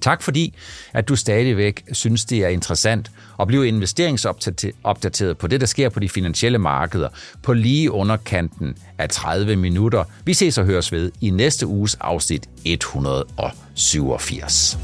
Tak 0.00 0.22
fordi, 0.22 0.54
at 0.92 1.08
du 1.08 1.16
stadigvæk 1.16 1.84
synes, 1.92 2.24
det 2.24 2.44
er 2.44 2.48
interessant 2.48 3.10
at 3.40 3.46
blive 3.46 3.68
investeringsopdateret 3.68 5.38
på 5.38 5.46
det, 5.46 5.60
der 5.60 5.66
sker 5.66 5.88
på 5.88 6.00
de 6.00 6.08
finansielle 6.08 6.58
markeder 6.58 7.08
på 7.42 7.52
lige 7.52 7.90
underkanten 7.90 8.76
af 8.98 9.08
30 9.08 9.56
minutter. 9.56 10.04
Vi 10.24 10.34
ses 10.34 10.58
og 10.58 10.64
høres 10.64 10.92
ved 10.92 11.12
i 11.20 11.30
næste 11.30 11.66
uges 11.66 11.94
afsnit 11.94 12.48
187. 12.64 14.78